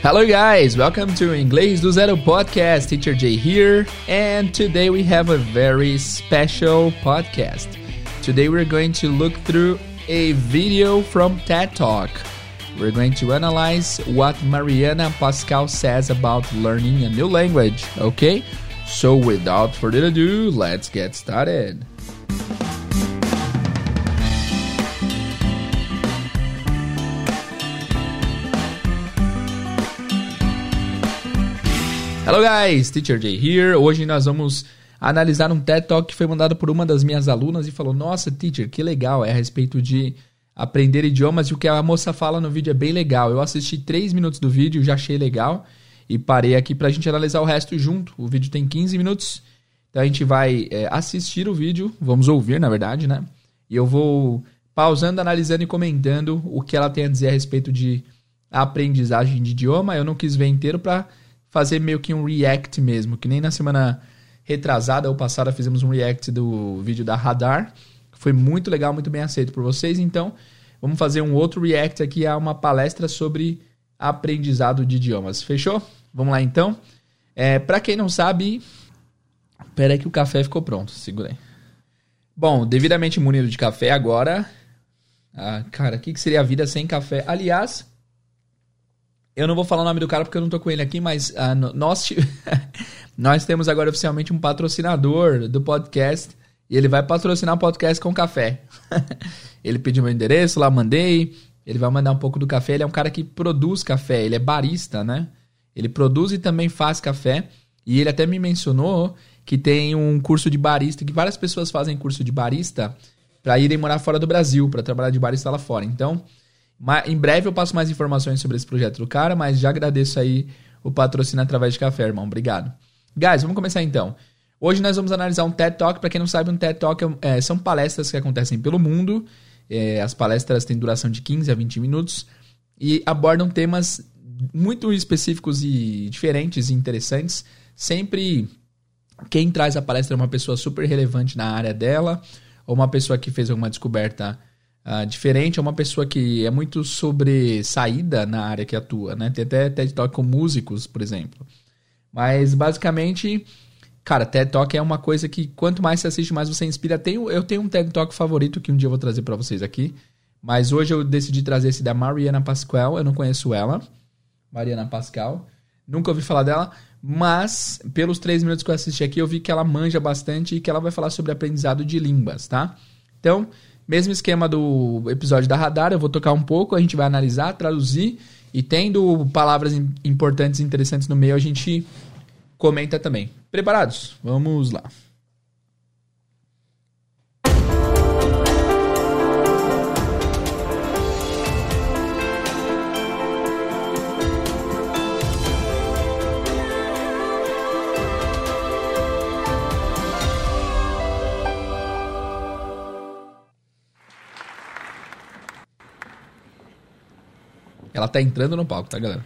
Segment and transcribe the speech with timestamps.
[0.00, 0.78] Hello, guys.
[0.78, 2.88] Welcome to Inglês do Zero podcast.
[2.88, 7.76] Teacher Jay here, and today we have a very special podcast.
[8.22, 12.10] Today we're going to look through a video from TED Talk.
[12.80, 17.84] We're going to analyze what Mariana Pascal says about learning a new language.
[17.98, 18.42] Okay?
[18.92, 21.84] So, without further ado, let's get started.
[32.24, 33.74] Hello guys, Teacher Jay here.
[33.74, 34.66] Hoje nós vamos
[35.00, 38.30] analisar um TED Talk que foi mandado por uma das minhas alunas e falou: "Nossa,
[38.30, 40.14] teacher, que legal, é a respeito de
[40.54, 43.30] aprender idiomas e o que a moça fala no vídeo é bem legal.
[43.30, 45.66] Eu assisti 3 minutos do vídeo, já achei legal
[46.12, 48.12] e parei aqui pra gente analisar o resto junto.
[48.18, 49.42] O vídeo tem 15 minutos,
[49.88, 53.24] então a gente vai é, assistir o vídeo, vamos ouvir, na verdade, né?
[53.70, 57.72] E eu vou pausando, analisando e comentando o que ela tem a dizer a respeito
[57.72, 58.04] de
[58.50, 59.96] aprendizagem de idioma.
[59.96, 61.08] Eu não quis ver inteiro para
[61.48, 64.02] fazer meio que um react mesmo, que nem na semana
[64.44, 67.72] retrasada ou passada fizemos um react do vídeo da Radar.
[68.12, 69.98] Foi muito legal, muito bem aceito por vocês.
[69.98, 70.34] Então,
[70.78, 73.62] vamos fazer um outro react aqui a uma palestra sobre
[73.98, 75.42] aprendizado de idiomas.
[75.42, 75.82] Fechou?
[76.12, 76.78] Vamos lá então.
[77.34, 78.62] É, para quem não sabe,
[79.74, 80.90] pera aí que o café ficou pronto.
[80.90, 81.36] Segura aí.
[82.36, 84.48] Bom, devidamente munido de café agora.
[85.34, 87.24] Ah, cara, o que, que seria a vida sem café?
[87.26, 87.86] Aliás,
[89.34, 91.00] eu não vou falar o nome do cara porque eu não tô com ele aqui,
[91.00, 92.12] mas uh, nós,
[93.16, 96.36] nós temos agora oficialmente um patrocinador do podcast
[96.68, 98.62] e ele vai patrocinar o podcast com café.
[99.64, 101.34] ele pediu meu endereço lá, mandei.
[101.64, 102.74] Ele vai mandar um pouco do café.
[102.74, 105.28] Ele é um cara que produz café, ele é barista, né?
[105.74, 107.48] Ele produz e também faz café.
[107.84, 111.96] E ele até me mencionou que tem um curso de barista, que várias pessoas fazem
[111.96, 112.96] curso de barista
[113.42, 115.84] para irem morar fora do Brasil, para trabalhar de barista lá fora.
[115.84, 116.22] Então,
[117.06, 120.46] em breve eu passo mais informações sobre esse projeto do cara, mas já agradeço aí
[120.82, 122.24] o patrocínio através de café, irmão.
[122.24, 122.72] Obrigado.
[123.16, 124.14] Guys, vamos começar então.
[124.60, 126.00] Hoje nós vamos analisar um TED Talk.
[126.00, 129.24] Para quem não sabe, um TED Talk é, são palestras que acontecem pelo mundo.
[129.68, 132.26] É, as palestras têm duração de 15 a 20 minutos
[132.80, 134.00] e abordam temas
[134.52, 137.44] muito específicos e diferentes e interessantes.
[137.74, 138.48] Sempre
[139.30, 142.22] quem traz a palestra é uma pessoa super relevante na área dela
[142.66, 144.38] ou uma pessoa que fez alguma descoberta
[144.84, 149.30] Uh, diferente, é uma pessoa que é muito sobre saída na área que atua, né?
[149.30, 151.46] Tem até TED Talk com músicos, por exemplo.
[152.12, 153.46] Mas basicamente,
[154.04, 156.98] cara, TED Talk é uma coisa que quanto mais você assiste, mais você inspira.
[156.98, 159.62] Tenho, eu tenho um TED Talk favorito que um dia eu vou trazer para vocês
[159.62, 159.94] aqui.
[160.42, 162.98] Mas hoje eu decidi trazer esse da Mariana Pascal.
[162.98, 163.80] Eu não conheço ela.
[164.52, 165.48] Mariana Pascal.
[165.86, 166.70] Nunca ouvi falar dela.
[167.02, 170.60] Mas, pelos três minutos que eu assisti aqui, eu vi que ela manja bastante e
[170.60, 172.76] que ela vai falar sobre aprendizado de línguas, tá?
[173.18, 173.48] Então,
[173.88, 177.54] mesmo esquema do episódio da Radar, eu vou tocar um pouco, a gente vai analisar,
[177.54, 178.20] traduzir
[178.54, 179.72] e tendo palavras
[180.04, 181.84] importantes e interessantes no meio, a gente
[182.56, 183.30] comenta também.
[183.50, 184.16] Preparados?
[184.22, 184.84] Vamos lá.
[208.02, 209.24] Ela tá entrando no palco, tá, galera?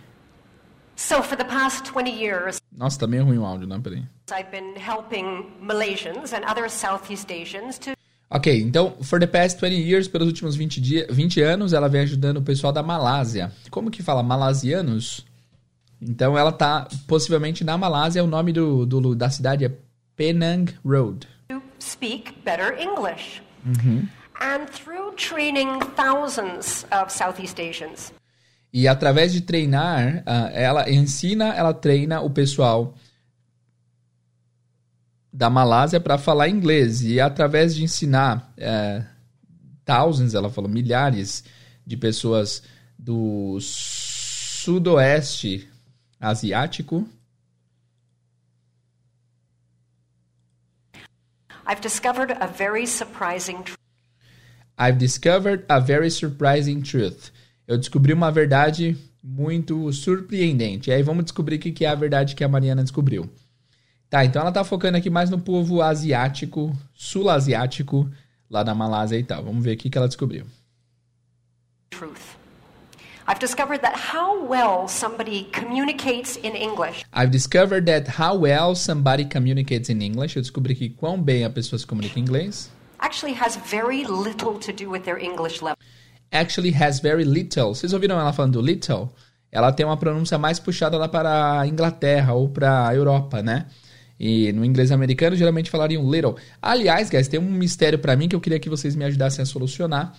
[0.96, 3.80] So for the past 20 years, Nossa, tá meio ruim o áudio, não?
[3.80, 4.02] Peraí.
[4.30, 7.92] I've been helping Malaysians and other Southeast Asians to
[8.28, 12.02] Ok, então, for the past 20 years, pelos últimos 20, dia, 20 anos, ela vem
[12.02, 13.52] ajudando o pessoal da Malásia.
[13.70, 14.22] Como que fala?
[14.22, 15.24] Malasianos?
[16.02, 18.22] Então, ela tá possivelmente na Malásia.
[18.24, 19.72] O nome do, do da cidade é
[20.16, 21.26] Penang Road.
[21.78, 23.40] speak better English.
[24.40, 28.12] And through training thousands of Southeast Asians,
[28.76, 32.94] E através de treinar, ah, ela ensina, ela treina o pessoal
[35.32, 37.00] da Malásia para falar inglês.
[37.00, 39.02] E através de ensinar eh,
[39.82, 41.42] thousands, ela falou, milhares
[41.86, 42.62] de pessoas
[42.98, 45.66] do sudoeste
[46.20, 47.08] asiático,
[51.66, 53.78] I've discovered a very surprising truth.
[54.78, 57.32] I've discovered a very surprising truth.
[57.66, 60.90] Eu descobri uma verdade muito surpreendente.
[60.90, 63.28] E aí vamos descobrir o que que é a verdade que a Mariana descobriu.
[64.08, 68.08] Tá, então ela tá focando aqui mais no povo asiático, sul-asiático,
[68.48, 69.42] lá da Malásia e tal.
[69.42, 70.46] Vamos ver o que que ela descobriu.
[71.90, 72.36] truth.
[73.26, 79.24] I've discovered that how well somebody communicates in English I've discovered that how well somebody
[79.24, 80.36] communicates in English.
[80.36, 82.70] Eu descobri que quão bem a pessoa se comunica em inglês.
[83.00, 85.78] actually has very little to do with their English level.
[86.30, 87.74] Actually has very little.
[87.74, 89.10] Vocês ouviram ela falando little?
[89.50, 93.66] Ela tem uma pronúncia mais puxada lá para a Inglaterra ou para a Europa, né?
[94.18, 96.36] E no inglês americano geralmente falariam little.
[96.60, 99.46] Aliás, guys, tem um mistério para mim que eu queria que vocês me ajudassem a
[99.46, 100.14] solucionar.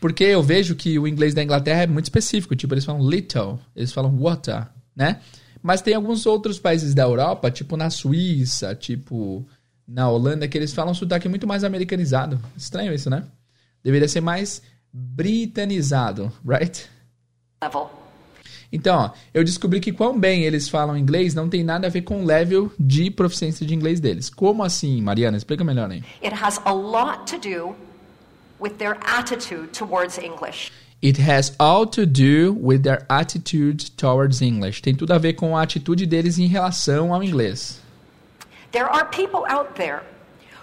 [0.00, 3.58] Porque eu vejo que o inglês da Inglaterra é muito específico, tipo, eles falam little,
[3.74, 5.20] eles falam water, né?
[5.62, 9.46] Mas tem alguns outros países da Europa, tipo na Suíça, tipo
[9.86, 12.40] na Holanda, que eles falam sotaque muito mais americanizado.
[12.56, 13.24] Estranho isso, né?
[13.82, 14.62] Deveria ser mais
[14.96, 16.88] britanizado, right?
[17.62, 17.90] level.
[18.72, 22.02] Então, ó, eu descobri que quão bem eles falam inglês não tem nada a ver
[22.02, 24.28] com o level de proficiência de inglês deles.
[24.28, 25.36] Como assim, Mariana?
[25.36, 26.02] Explica melhor aí.
[26.22, 27.74] It has a lot to do
[28.60, 30.72] with their attitude towards English.
[31.02, 34.82] It has all to do with their attitude towards English.
[34.82, 37.80] Tem tudo a ver com a atitude deles em relação ao inglês.
[38.72, 40.02] There are people out there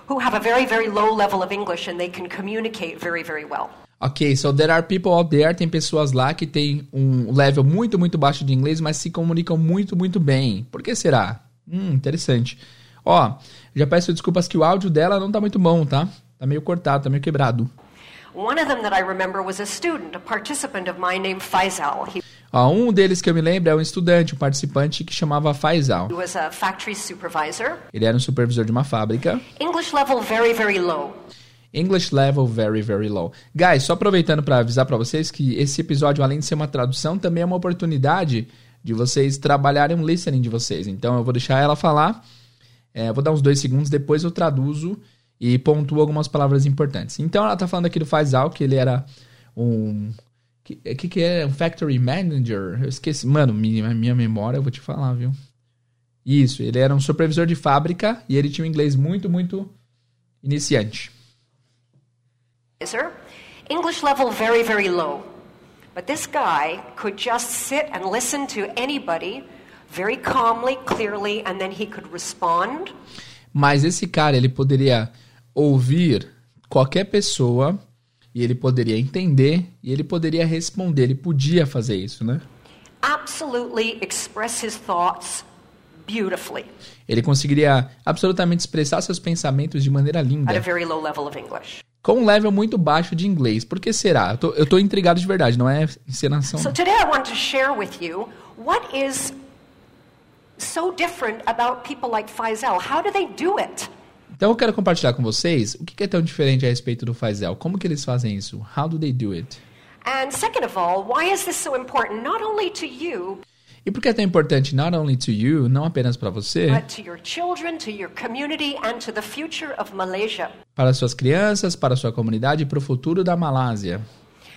[0.10, 3.46] who have a very, very low level of English and they can communicate very, very
[3.46, 3.83] well.
[4.06, 7.98] Ok, so there are people out there, tem pessoas lá que têm um level muito,
[7.98, 10.68] muito baixo de inglês, mas se comunicam muito, muito bem.
[10.70, 11.40] Por que será?
[11.66, 12.60] Hum, interessante.
[13.06, 13.36] Ó,
[13.74, 16.10] já peço desculpas que o áudio dela não tá muito bom, tá?
[16.38, 17.70] Tá meio cortado, tá meio quebrado.
[18.36, 22.06] One of them that I remember was a student, a participant of mine named Faisal.
[22.14, 22.22] He
[22.52, 26.10] Ó, um deles que eu me lembro é um estudante, um participante que chamava Faisal.
[26.12, 27.78] was a factory supervisor.
[27.94, 29.40] Ele era um supervisor de uma fábrica.
[29.62, 31.16] English level very, very low.
[31.74, 33.34] English level very, very low.
[33.56, 37.18] Guys, só aproveitando para avisar para vocês que esse episódio, além de ser uma tradução,
[37.18, 38.48] também é uma oportunidade
[38.84, 40.88] de vocês trabalharem um listening de vocês.
[40.88, 42.24] Então eu vou deixar ela falar,
[42.94, 45.00] é, vou dar uns dois segundos, depois eu traduzo
[45.40, 47.20] e pontuo algumas palavras importantes.
[47.20, 49.06] Então ela tá falando aqui do Faisal, que ele era
[49.56, 50.12] um.
[50.64, 51.46] Que que, que é?
[51.46, 52.80] Um factory manager?
[52.82, 53.28] Eu esqueci.
[53.28, 55.32] Mano, minha, minha memória, eu vou te falar, viu?
[56.26, 59.70] Isso, ele era um supervisor de fábrica e ele tinha um inglês muito, muito
[60.42, 61.12] iniciante.
[62.84, 63.12] Supervisor.
[63.70, 65.24] English level very, very low.
[65.96, 69.44] But this guy could just sit and listen to anybody
[69.90, 72.92] very calmly, clearly, and then he could respond.
[73.54, 75.12] Mas esse cara, ele poderia
[75.54, 76.28] ouvir
[76.68, 77.80] qualquer pessoa
[78.34, 81.04] e ele poderia entender e ele poderia responder.
[81.04, 82.42] Ele podia fazer isso, né?
[83.02, 85.46] Absolutely express his thoughts
[86.06, 86.66] beautifully
[87.08, 91.38] Ele conseguiria absolutamente expressar seus pensamentos de maneira at a linda, very low level of
[91.38, 91.84] English.
[92.04, 93.64] Com um level muito baixo de inglês.
[93.64, 94.32] Por que será?
[94.32, 96.60] Eu tô, eu tô intrigado de verdade, não é encenação.
[96.60, 98.28] So today I want to share with you
[98.58, 99.34] what is
[100.58, 102.78] so different about people like Faisal.
[102.78, 103.90] How do they do it?
[104.36, 107.14] Então eu quero compartilhar com vocês o que que é tão diferente a respeito do
[107.14, 107.56] Faisal.
[107.56, 108.62] Como que eles fazem isso?
[108.78, 109.58] How do they do it?
[110.06, 113.40] And second of all, why is this so important not only to you,
[113.86, 116.68] E por que é tão importante not only to you, não apenas para você,
[117.24, 117.78] children,
[120.74, 124.00] para suas crianças, para sua comunidade e para o futuro da Malásia.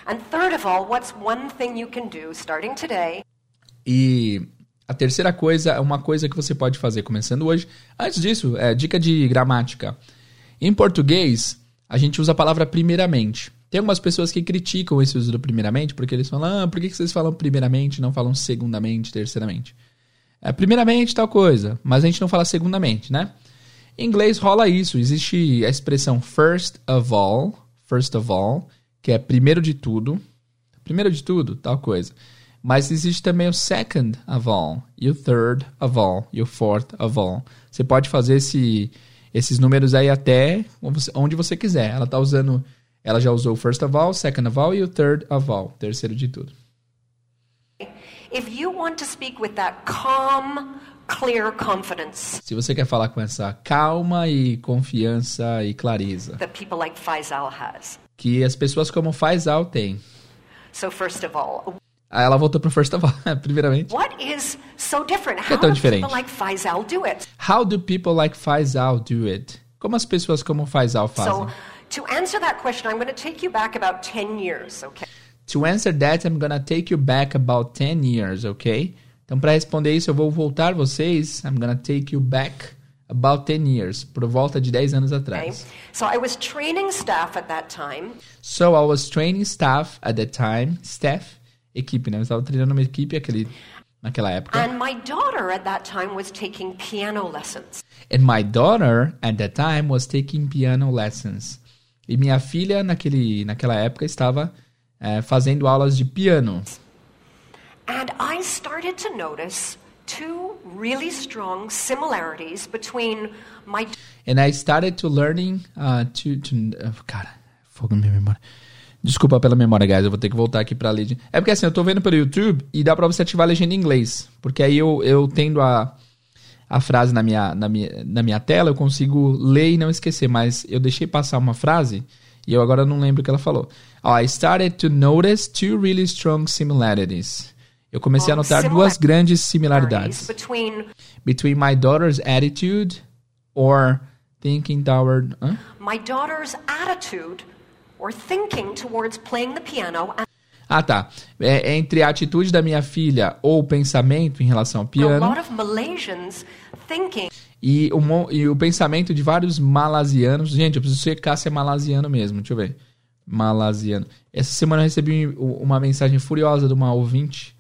[0.07, 3.25] And third of all, what's one thing you can do starting today
[3.85, 4.43] E
[4.89, 7.67] a terceira coisa é uma coisa que você pode fazer começando hoje.
[7.99, 9.97] Antes disso, é dica de gramática.
[10.61, 13.53] Em português, a gente usa a palavra primeiramente.
[13.71, 16.91] Tem algumas pessoas que criticam esse uso do primeiramente, porque eles falam, ah, por que
[16.91, 19.75] vocês falam primeiramente e não falam segundamente, terceiramente?
[20.41, 23.33] É primeiramente tal coisa, mas a gente não fala segundamente, né?
[23.99, 28.69] Em inglês rola isso, existe a expressão first of all, first of all,
[29.03, 30.21] que é primeiro de tudo,
[30.85, 32.13] primeiro de tudo, tal coisa.
[32.63, 36.93] Mas existe também o second of all, e o third of all, e o fourth
[36.99, 37.45] of all.
[37.71, 38.91] Você pode fazer esse,
[39.33, 40.65] esses números aí até
[41.15, 41.91] onde você quiser.
[41.91, 42.65] Ela tá usando,
[43.07, 45.69] ela já usou o first of all, second of all e o third of all,
[45.79, 46.53] terceiro de tudo.
[48.33, 50.75] if you want to speak with that calm,
[51.07, 56.37] clear confidence Se você quer falar com essa calma e confiança e clareza
[56.73, 57.99] like has.
[58.17, 60.01] que as pessoas como Faisal têm.
[60.73, 61.77] So first of all,
[62.11, 63.93] Aí ela voltou pro first of all, primeiramente.
[63.95, 65.43] what is so different?
[65.47, 66.03] que é How tão diferente?
[66.03, 67.27] people like Faisal do it?
[67.49, 69.61] How do people like Faisal do it?
[69.79, 71.33] Como as pessoas como Faisal fazem?
[71.33, 71.49] So
[71.97, 75.07] to answer that question, I'm going to take you back about 10 years, okay?
[75.49, 78.97] To answer that, I'm gonna take you back about 10 years, ok?
[79.25, 81.45] Então, para responder isso, eu vou voltar vocês.
[81.45, 82.75] I'm gonna take you back
[83.09, 85.23] about 10 years, por volta de 10 anos okay?
[85.23, 85.65] atrás.
[85.93, 88.11] So I was training staff at that time,
[88.43, 90.79] So, I was training staff at that time.
[90.83, 91.37] Staff,
[91.77, 92.19] equipe, né?
[92.19, 93.47] Eu estava treinando uma equipe aquele,
[94.03, 94.59] naquela época.
[94.59, 97.85] and my daughter at that time was taking piano lessons.
[98.11, 101.61] And my daughter, at that time, was taking piano lessons.
[102.09, 104.53] E minha filha, naquele, naquela época, estava
[105.01, 106.63] eh, fazendo aulas de piano.
[107.89, 113.31] I started to notice two really strong similarities between
[113.67, 113.87] my
[114.27, 117.31] And I started to learning uh, to, to uh, cara,
[117.69, 118.41] fogo na minha memória.
[119.03, 120.05] Desculpa pela memória, guys.
[120.05, 121.21] Eu vou ter que voltar aqui pra legenda.
[121.33, 123.75] É porque assim, eu tô vendo pelo YouTube e dá pra você ativar a legenda
[123.75, 124.29] em inglês.
[124.43, 125.97] Porque aí eu, eu tendo a,
[126.69, 130.29] a frase na minha, na, minha, na minha tela, eu consigo ler e não esquecer.
[130.29, 132.05] Mas eu deixei passar uma frase
[132.47, 133.69] e eu agora não lembro o que ela falou.
[134.03, 137.55] Oh, I started to notice two really strong similarities.
[137.91, 140.27] Eu comecei a notar duas grandes similaridades.
[140.27, 140.85] between
[141.25, 143.01] Between my daughter's attitude
[143.55, 144.01] or
[144.41, 145.37] thinking toward...
[145.41, 145.57] Hã?
[145.81, 147.43] my daughter's attitude
[147.99, 150.15] or thinking towards playing the piano
[150.69, 151.09] Ah, tá.
[151.39, 155.21] É, é entre a atitude da minha filha ou o pensamento em relação ao piano
[157.63, 160.51] e o, e o pensamento de vários malasianos.
[160.51, 162.39] Gente, eu preciso checar se é malasiano mesmo.
[162.39, 162.77] Deixa eu ver.
[163.27, 164.07] Malasiano.
[164.33, 167.57] Essa semana eu recebi uma mensagem furiosa de uma ouvinte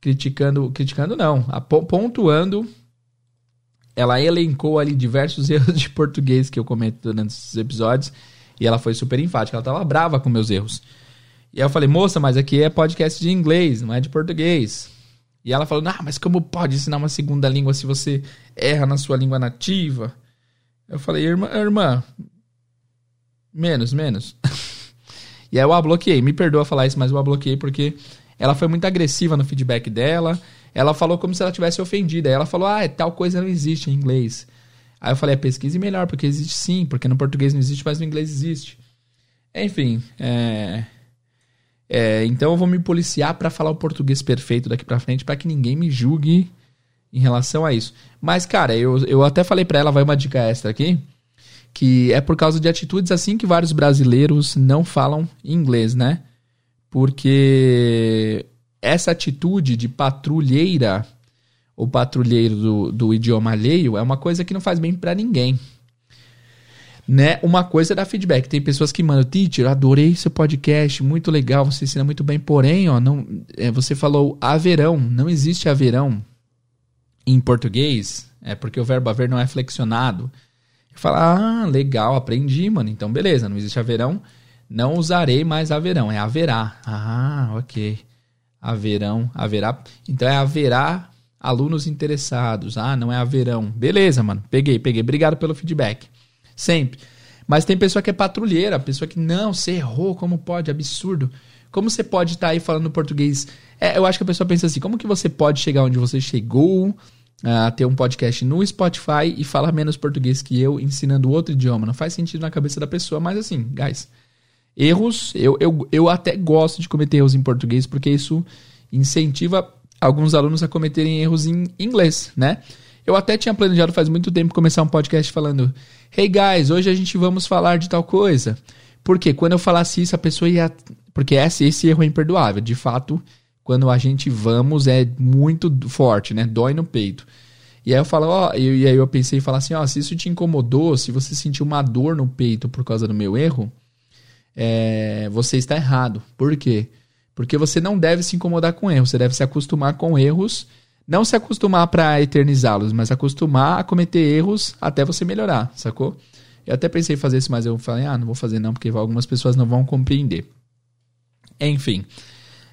[0.00, 0.70] criticando.
[0.70, 1.42] Criticando, não.
[1.88, 2.68] Pontuando.
[3.96, 8.12] Ela elencou ali diversos erros de português que eu comento durante esses episódios.
[8.60, 9.56] E ela foi super enfática.
[9.56, 10.82] Ela tava brava com meus erros.
[11.52, 14.90] E aí eu falei, moça, mas aqui é podcast de inglês, não é de português.
[15.44, 18.22] E ela falou, ah, mas como pode ensinar uma segunda língua se você
[18.54, 20.14] erra na sua língua nativa?
[20.88, 22.04] Eu falei, irmã, irmã
[23.52, 24.36] menos, menos.
[25.50, 26.22] e aí eu a bloqueei.
[26.22, 27.96] Me perdoa falar isso, mas eu a bloqueei porque
[28.38, 30.40] ela foi muito agressiva no feedback dela.
[30.72, 32.28] Ela falou como se ela tivesse ofendida.
[32.28, 34.46] Aí ela falou, ah, tal coisa não existe em inglês.
[35.00, 37.98] Aí eu falei, é, pesquise melhor, porque existe sim, porque no português não existe, mas
[37.98, 38.78] no inglês existe.
[39.54, 40.84] Enfim, é...
[41.88, 45.36] É, então eu vou me policiar pra falar o português perfeito daqui pra frente, pra
[45.36, 46.50] que ninguém me julgue
[47.12, 47.94] em relação a isso.
[48.20, 50.98] Mas, cara, eu, eu até falei pra ela, vai uma dica extra aqui,
[51.72, 56.22] que é por causa de atitudes assim que vários brasileiros não falam inglês, né?
[56.90, 58.44] Porque
[58.82, 61.06] essa atitude de patrulheira
[61.74, 65.58] ou patrulheiro do, do idioma alheio é uma coisa que não faz bem pra ninguém
[67.08, 67.38] né?
[67.42, 68.46] Uma coisa é dar feedback.
[68.46, 72.38] Tem pessoas que mandam, teacher, adorei seu podcast, muito legal, você ensina muito bem.
[72.38, 76.22] Porém, ó, não, é, você falou haverão, não existe haverão
[77.26, 80.30] em português, é porque o verbo haver não é flexionado.
[80.94, 82.90] Fala, ah, legal, aprendi, mano.
[82.90, 84.20] Então, beleza, não existe haverão,
[84.68, 86.76] não usarei mais haverão, é haverá.
[86.84, 88.00] Ah, ok.
[88.60, 89.82] Haverão, haverá.
[90.06, 91.08] Então é haverá
[91.40, 92.76] alunos interessados.
[92.76, 93.70] Ah, não é haverão.
[93.70, 94.42] Beleza, mano.
[94.50, 95.00] Peguei, peguei.
[95.00, 96.08] Obrigado pelo feedback.
[96.58, 96.98] Sempre.
[97.46, 100.72] Mas tem pessoa que é patrulheira, pessoa que, não, você errou, como pode?
[100.72, 101.30] Absurdo.
[101.70, 103.46] Como você pode estar aí falando português?
[103.80, 106.20] É, eu acho que a pessoa pensa assim, como que você pode chegar onde você
[106.20, 106.92] chegou,
[107.44, 111.86] a ter um podcast no Spotify e falar menos português que eu, ensinando outro idioma?
[111.86, 114.08] Não faz sentido na cabeça da pessoa, mas assim, guys,
[114.76, 118.44] erros, eu, eu, eu até gosto de cometer erros em português, porque isso
[118.92, 122.58] incentiva alguns alunos a cometerem erros em inglês, né?
[123.08, 125.72] Eu até tinha planejado faz muito tempo começar um podcast falando:
[126.14, 128.58] Hey guys, hoje a gente vamos falar de tal coisa.
[129.02, 130.70] Porque quando eu falasse isso, a pessoa ia.
[131.14, 132.60] Porque esse, esse erro é imperdoável.
[132.60, 133.18] De fato,
[133.64, 136.44] quando a gente vamos é muito forte, né?
[136.44, 137.26] Dói no peito.
[137.86, 140.14] E aí eu falo, ó, e aí eu pensei em falar assim, ó, se isso
[140.14, 143.72] te incomodou, se você sentiu uma dor no peito por causa do meu erro,
[144.54, 146.22] é, você está errado.
[146.36, 146.88] Por quê?
[147.34, 150.66] Porque você não deve se incomodar com erros, você deve se acostumar com erros,
[151.08, 156.14] não se acostumar para eternizá-los, mas acostumar a cometer erros até você melhorar, sacou?
[156.66, 158.90] Eu até pensei em fazer isso, mas eu falei, ah, não vou fazer não, porque
[158.90, 160.46] algumas pessoas não vão compreender.
[161.58, 162.04] Enfim.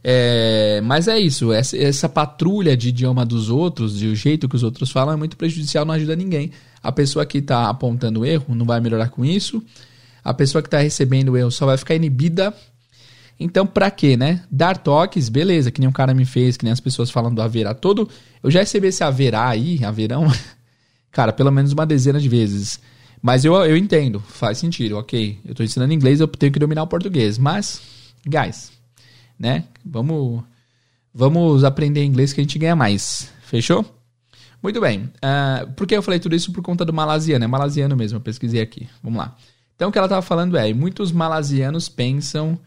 [0.04, 4.56] É, mas é isso, essa, essa, patrulha de idioma dos outros, de o jeito que
[4.56, 6.52] os outros falam, é muito prejudicial, não ajuda ninguém.
[6.84, 9.64] A pessoa que está apontando erro não vai melhorar com isso.
[10.24, 12.54] A pessoa que está recebendo o erro só vai ficar inibida.
[13.40, 14.44] Então, pra quê, né?
[14.50, 17.42] Dar toques, beleza, que nem um cara me fez, que nem as pessoas falam do
[17.42, 18.10] haverá todo.
[18.42, 20.26] Eu já recebi esse haverá aí, haverão,
[21.12, 22.80] cara, pelo menos uma dezena de vezes.
[23.22, 25.40] Mas eu, eu entendo, faz sentido, ok.
[25.44, 27.38] Eu tô ensinando inglês, eu tenho que dominar o português.
[27.38, 27.82] Mas,
[28.26, 28.72] guys,
[29.38, 29.66] né?
[29.84, 30.44] Vamos,
[31.14, 33.30] vamos aprender inglês que a gente ganha mais.
[33.42, 33.84] Fechou?
[34.62, 35.12] Muito bem.
[35.18, 36.52] Uh, por que eu falei tudo isso?
[36.52, 37.44] Por conta do malasiano.
[37.44, 38.88] É malasiano mesmo, eu pesquisei aqui.
[39.04, 39.36] Vamos lá.
[39.76, 42.60] Então, o que ela estava falando é: muitos malasianos pensam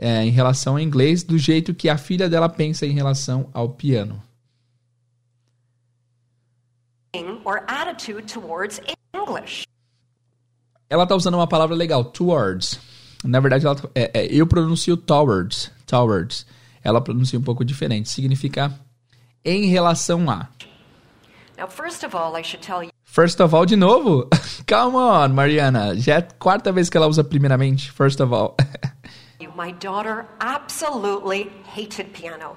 [0.00, 3.68] é, em relação ao inglês do jeito que a filha dela pensa em relação ao
[3.68, 4.20] piano.
[7.44, 8.80] or attitude towards
[9.12, 9.66] English.
[10.88, 12.80] Ela está usando uma palavra legal, towards.
[13.22, 16.46] Na verdade, ela, é, é, eu pronuncio towards, towards.
[16.82, 18.08] Ela pronuncia um pouco diferente.
[18.08, 18.72] Significa
[19.44, 20.48] em relação a.
[21.58, 22.90] Now, first of all, I should tell you.
[23.04, 24.28] First of all, de novo?
[24.66, 25.94] Come on, Mariana.
[25.96, 27.92] Já é a quarta vez que ela usa primeiramente.
[27.92, 28.56] First of all.
[29.60, 32.56] My daughter absolutely hated piano.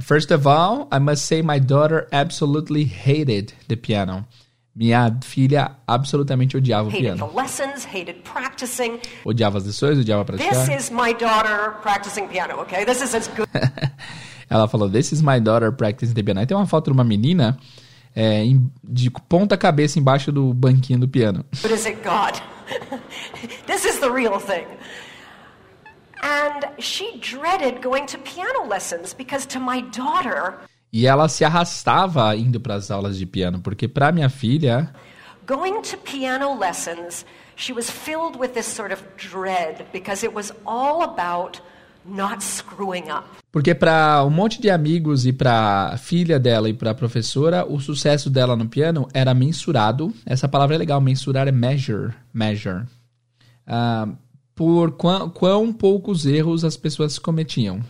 [0.00, 4.26] First of all, I must say my daughter absolutely hated the piano.
[4.74, 7.32] Minha filha absolutamente odiava o Hated the piano.
[7.32, 8.98] lessons, hated practicing.
[9.24, 10.76] Odiava as lições, odiava This praticar.
[10.76, 12.84] is my daughter practicing piano, okay?
[12.84, 13.48] This is as good
[14.50, 16.40] Ela falou, this is my daughter practicing the piano.
[16.40, 17.56] Aí tem uma foto de uma menina
[18.16, 18.42] é,
[18.82, 21.44] de ponta cabeça embaixo do banquinho do piano.
[21.52, 22.42] as it got.
[23.68, 24.66] this is the real thing.
[26.22, 30.54] And she dreaded going to piano lessons because to my daughter,
[30.92, 34.92] E ela se arrastava indo para as aulas de piano, porque para minha filha,
[35.46, 37.24] going to piano lessons,
[37.56, 41.60] she was filled with this sort of dread because it was all about
[42.04, 43.24] not screwing up.
[43.50, 48.30] porque para um monte de amigos e para filha dela e para professora, o sucesso
[48.30, 50.12] dela no piano era mensurado.
[50.26, 52.84] Essa palavra é legal, mensurar é measure, measure.
[53.66, 54.08] Ah,
[54.54, 57.80] por quão, quão poucos erros as pessoas cometiam.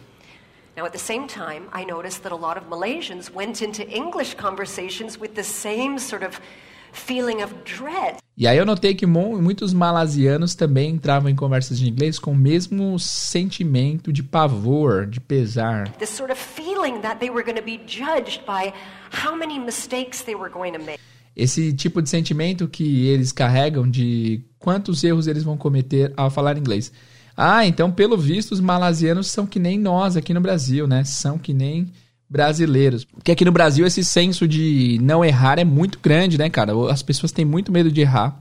[0.77, 4.35] Now, at the same time, I noticed that a lot of Malaysians went into English
[4.37, 6.41] conversations with the same sort of
[6.93, 8.17] feeling of dread.
[8.37, 12.33] E aí eu notei que mu- muitos malasianos também entravam em conversas de inglês com
[12.33, 15.89] o mesmo sentimento de pavor, de pesar.
[15.99, 18.73] This sort of feeling that they were going to be judged by
[19.25, 20.99] how many mistakes they were going to make.
[21.35, 26.59] Esse tipo de sentimento que eles carregam de quantos erros eles vão cometer ao falar
[26.59, 26.93] inglês.
[27.37, 31.05] Ah, então pelo visto os malasianos são que nem nós aqui no Brasil, né?
[31.05, 31.91] São que nem
[32.29, 33.05] brasileiros.
[33.05, 36.73] Porque aqui no Brasil esse senso de não errar é muito grande, né, cara?
[36.91, 38.41] As pessoas têm muito medo de errar.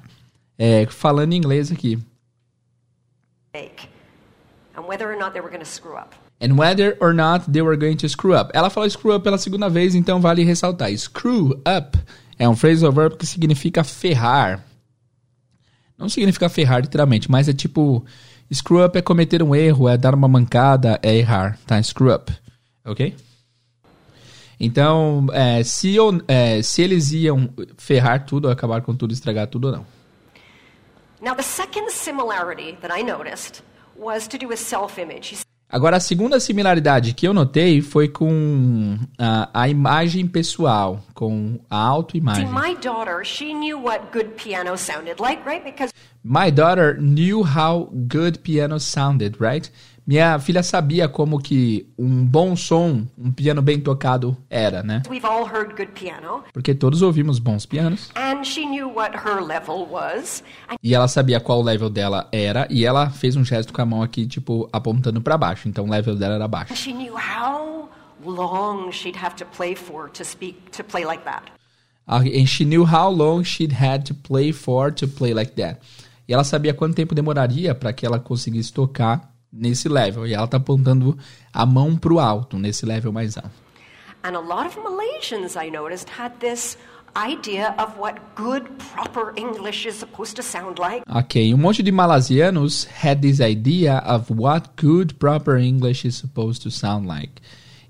[0.57, 1.97] É, falando inglês aqui.
[4.75, 6.15] and whether or not they were going to screw up.
[6.39, 8.51] And whether or not they were going to screw up.
[8.53, 10.95] Ela falou screw up pela segunda vez, então vale ressaltar.
[10.97, 11.97] Screw up
[12.41, 14.65] é um phrasal verb que significa ferrar.
[15.95, 18.03] Não significa ferrar literalmente, mas é tipo...
[18.51, 21.81] Screw up é cometer um erro, é dar uma mancada, é errar, tá?
[21.81, 22.33] Screw up,
[22.83, 23.15] ok?
[24.59, 29.65] Então, é, se, eu- é, se eles iam ferrar tudo, acabar com tudo, estragar tudo
[29.67, 29.85] ou não.
[31.21, 33.61] Now, the second similarity that I noticed
[33.95, 35.37] was to do with self image.
[35.71, 41.75] Agora, a segunda similaridade que eu notei foi com a, a imagem pessoal, com a
[41.77, 42.47] See, autoimagem.
[42.49, 45.63] my daughter, she knew what good piano sounded like, right?
[45.63, 49.71] Because My daughter knew how good piano sounded, right?
[50.11, 55.01] Minha filha sabia como que um bom som, um piano bem tocado era, né?
[55.09, 58.11] we've all heard good piano, Porque todos ouvimos bons pianos.
[58.17, 62.27] and she knew what her level was, and E ela sabia qual o level dela
[62.29, 65.69] era, e ela fez um gesto com a mão aqui, tipo, apontando pra baixo.
[65.69, 66.75] Então o level dela era baixo.
[66.75, 67.87] she knew how
[68.21, 71.43] long she'd have to play for to speak to play like that.
[72.05, 75.79] And she knew how long she'd had to play for to play like that.
[76.27, 80.25] E ela sabia quanto tempo demoraria para que ela conseguisse tocar nesse level.
[80.25, 81.17] E ela tá apontando
[81.53, 83.51] a mão pro alto, nesse level mais alto.
[84.23, 86.77] And a lot of Malaysians, I noticed, had this
[87.15, 91.03] idea of what good, proper English is supposed to sound like.
[91.09, 96.61] Ok, um monte de malasianos had this idea of what good proper English is supposed
[96.61, 97.41] to sound like.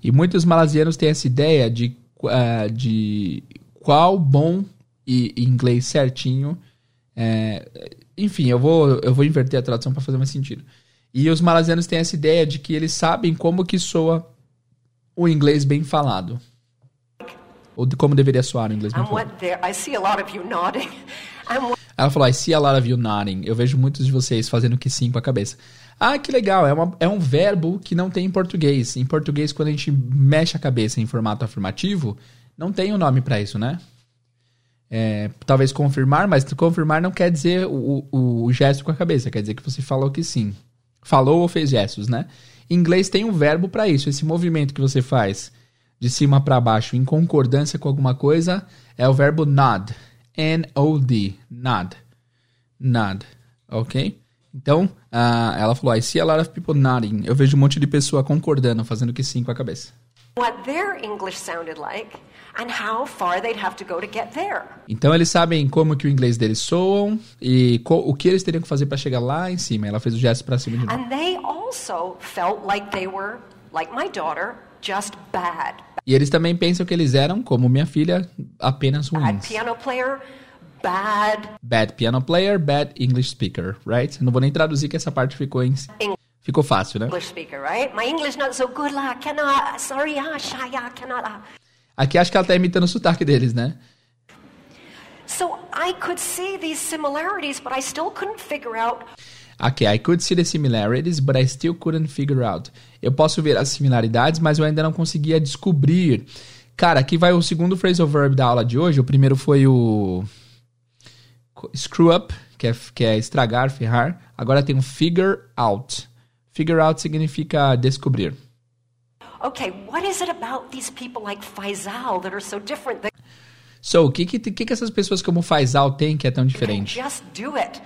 [0.02, 3.44] E muitos malasianos têm essa ideia de, ah, de
[3.74, 4.64] qual bom
[5.06, 6.58] e inglês certinho.
[7.14, 7.68] é,
[8.16, 10.64] enfim, eu vou, eu vou inverter a tradução para fazer mais sentido.
[11.14, 14.26] E os malasianos têm essa ideia de que eles sabem como que soa
[15.14, 16.40] o inglês bem falado.
[17.76, 19.28] Ou de como deveria soar o inglês bem falado.
[21.96, 23.42] Ela falou, I see a lot of you nodding.
[23.44, 25.56] Eu vejo muitos de vocês fazendo que sim com a cabeça.
[26.00, 26.66] Ah, que legal.
[26.66, 28.96] É, uma- é um verbo que não tem em português.
[28.96, 32.16] Em português, quando a gente mexe a cabeça em formato afirmativo,
[32.56, 33.78] não tem um nome pra isso, né?
[34.90, 39.30] É, talvez confirmar, mas confirmar não quer dizer o, o- o gesto com a cabeça.
[39.30, 40.54] Quer dizer que você falou que sim.
[41.02, 42.26] Falou ou fez gestos, né?
[42.70, 44.08] Em inglês tem um verbo pra isso.
[44.08, 45.52] Esse movimento que você faz
[45.98, 49.94] de cima pra baixo em concordância com alguma coisa é o verbo nod.
[50.36, 51.34] N-O-D.
[51.50, 51.96] Nod.
[52.78, 53.26] Nod.
[53.68, 54.18] Ok?
[54.54, 57.22] Então, ah, ela falou, I see a lot of people nodding.
[57.24, 59.92] Eu vejo um monte de pessoa concordando, fazendo que sim com a cabeça.
[60.36, 62.16] what their English sounded like,
[62.58, 64.62] and how far they'd have to go to get there.
[64.88, 68.68] Então eles sabem como que o inglês deles soam e o que eles teriam que
[68.68, 69.86] fazer para chegar lá em cima.
[69.86, 70.98] Ela fez o gesto para cima de novo.
[70.98, 73.38] And they also felt like they were,
[73.72, 75.82] like my daughter, just bad.
[76.06, 79.46] E eles também pensam que eles eram, como minha filha, apenas Bad ruins.
[79.46, 80.18] piano player,
[80.82, 84.22] bad Bad piano player, bad English speaker, right?
[84.22, 85.74] Não vou nem traduzir que essa parte ficou em...
[86.40, 87.06] ficou fácil, né?
[87.06, 87.94] English speaker, right?
[87.94, 91.40] My English not so good lah, cannot, sorry ah, shy ah, cannot ah.
[91.96, 93.76] Aqui acho que ela tá imitando o sotaque deles, né?
[95.26, 99.04] So I could see these similarities, but I still couldn't figure out
[99.62, 102.68] Ok, I could see the similarities, but I still couldn't figure out.
[103.00, 106.26] Eu posso ver as similaridades, mas eu ainda não conseguia descobrir.
[106.76, 108.98] Cara, aqui vai o segundo phrasal verb da aula de hoje.
[108.98, 110.24] O primeiro foi o
[111.76, 114.32] screw up, que é, que é estragar, ferrar.
[114.36, 116.08] Agora tem o figure out.
[116.50, 118.34] Figure out significa descobrir.
[119.44, 123.02] Okay, what is it about these people like Faisal that are so different?
[123.02, 123.12] That
[123.80, 126.94] So, o que, que, que, que essas pessoas como Faisal têm que é tão diferente?
[126.94, 127.82] just do it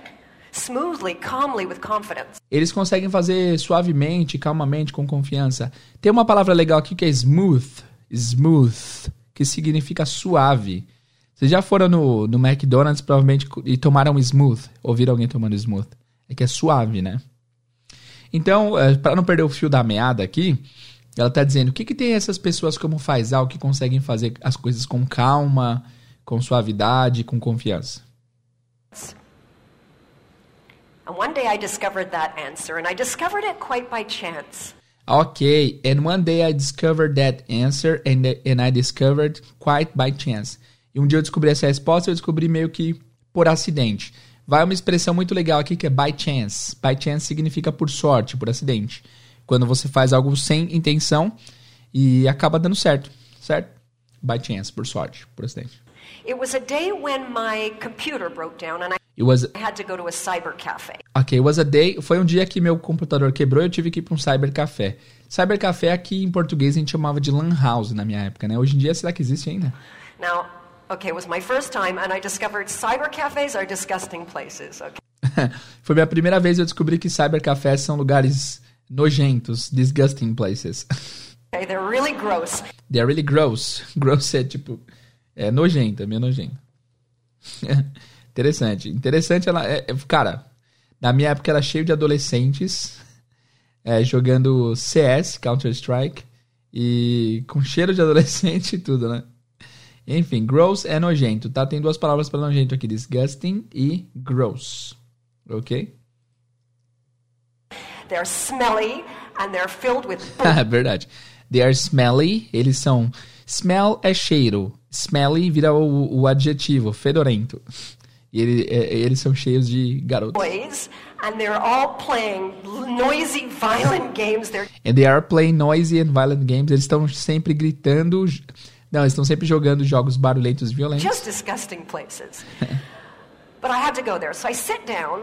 [0.51, 2.39] smoothly, calmly, with confidence.
[2.49, 5.71] Eles conseguem fazer suavemente, calmamente, com confiança.
[6.01, 7.67] Tem uma palavra legal aqui que é smooth.
[8.09, 10.87] Smooth, que significa suave.
[11.33, 14.61] Vocês já foram no, no McDonald's, provavelmente, e tomaram smooth.
[14.81, 15.87] Ouviram alguém tomando smooth?
[16.27, 17.21] É que é suave, né?
[18.33, 20.59] Então, para não perder o fio da meada aqui,
[21.19, 24.55] ela tá dizendo o que, que tem essas pessoas como Faisal que conseguem fazer as
[24.55, 25.83] coisas com calma,
[26.23, 28.01] com suavidade, com confiança.
[31.07, 34.75] And one day I discovered that answer, and I discovered it quite by chance.
[35.07, 40.59] Ok, and one day I discovered that answer and, and I discovered quite by chance.
[40.93, 42.99] E um dia eu descobri essa resposta, eu descobri meio que
[43.31, 44.13] por acidente.
[44.45, 46.75] Vai uma expressão muito legal aqui que é by chance.
[46.75, 49.01] By chance significa por sorte, por acidente.
[49.47, 51.31] Quando você faz algo sem intenção
[51.91, 53.09] e acaba dando certo,
[53.41, 53.69] certo?
[54.21, 55.81] By chance, por sorte, por acidente.
[56.25, 59.83] It was a day when my computer broke down, and I It was had to
[59.83, 60.93] go to a cyber cafe.
[61.15, 61.99] Ok, was a day.
[61.99, 64.97] Foi um dia que meu computador quebrou e eu tive que ir para um cybercafé.
[65.27, 68.59] Cybercafé aqui em português a gente chamava de lan house na minha época, né?
[68.59, 69.73] Hoje em dia será que existe ainda?
[70.19, 70.45] Now,
[70.87, 74.81] okay, it was my first time, and I discovered cyber cafes are disgusting places.
[74.81, 75.49] Okay.
[75.81, 80.85] Foi minha primeira vez eu descobri que cybercafés são lugares nojentos, disgusting places.
[81.51, 82.63] they're really gross.
[82.89, 83.83] They're really gross.
[83.97, 84.79] Gross é tipo
[85.35, 86.57] é nojento, é meio nojento.
[88.31, 88.89] Interessante.
[88.89, 90.45] Interessante ela é, é- cara,
[90.99, 92.99] na minha época era cheio de adolescentes
[93.83, 96.23] é, jogando CS, Counter Strike
[96.73, 99.23] e com cheiro de adolescente e tudo, né?
[100.05, 101.65] Enfim, gross é nojento, tá?
[101.65, 104.93] Tem duas palavras para nojento aqui, disgusting e gross.
[105.49, 105.96] OK?
[108.09, 109.03] They're smelly,
[109.39, 111.07] and they're filled with É verdade.
[111.51, 112.49] They are smelly.
[112.53, 113.11] Eles são.
[113.45, 114.73] Smell é cheiro.
[114.91, 117.61] Smelly vira o, o adjetivo, fedorento.
[118.33, 120.33] E ele- é- eles são cheios de garotos.
[120.33, 120.89] boys,
[121.23, 122.53] and they're all playing
[122.97, 124.49] noisy, violent games.
[124.49, 126.69] They're And they are playing noisy and violent games.
[126.71, 128.25] Eles estão sempre gritando.
[128.91, 131.03] Não, eles estão sempre jogando jogos barulhentos e violentos.
[131.03, 132.45] just disgusting places.
[133.61, 135.21] but I had to go there, so I sit down,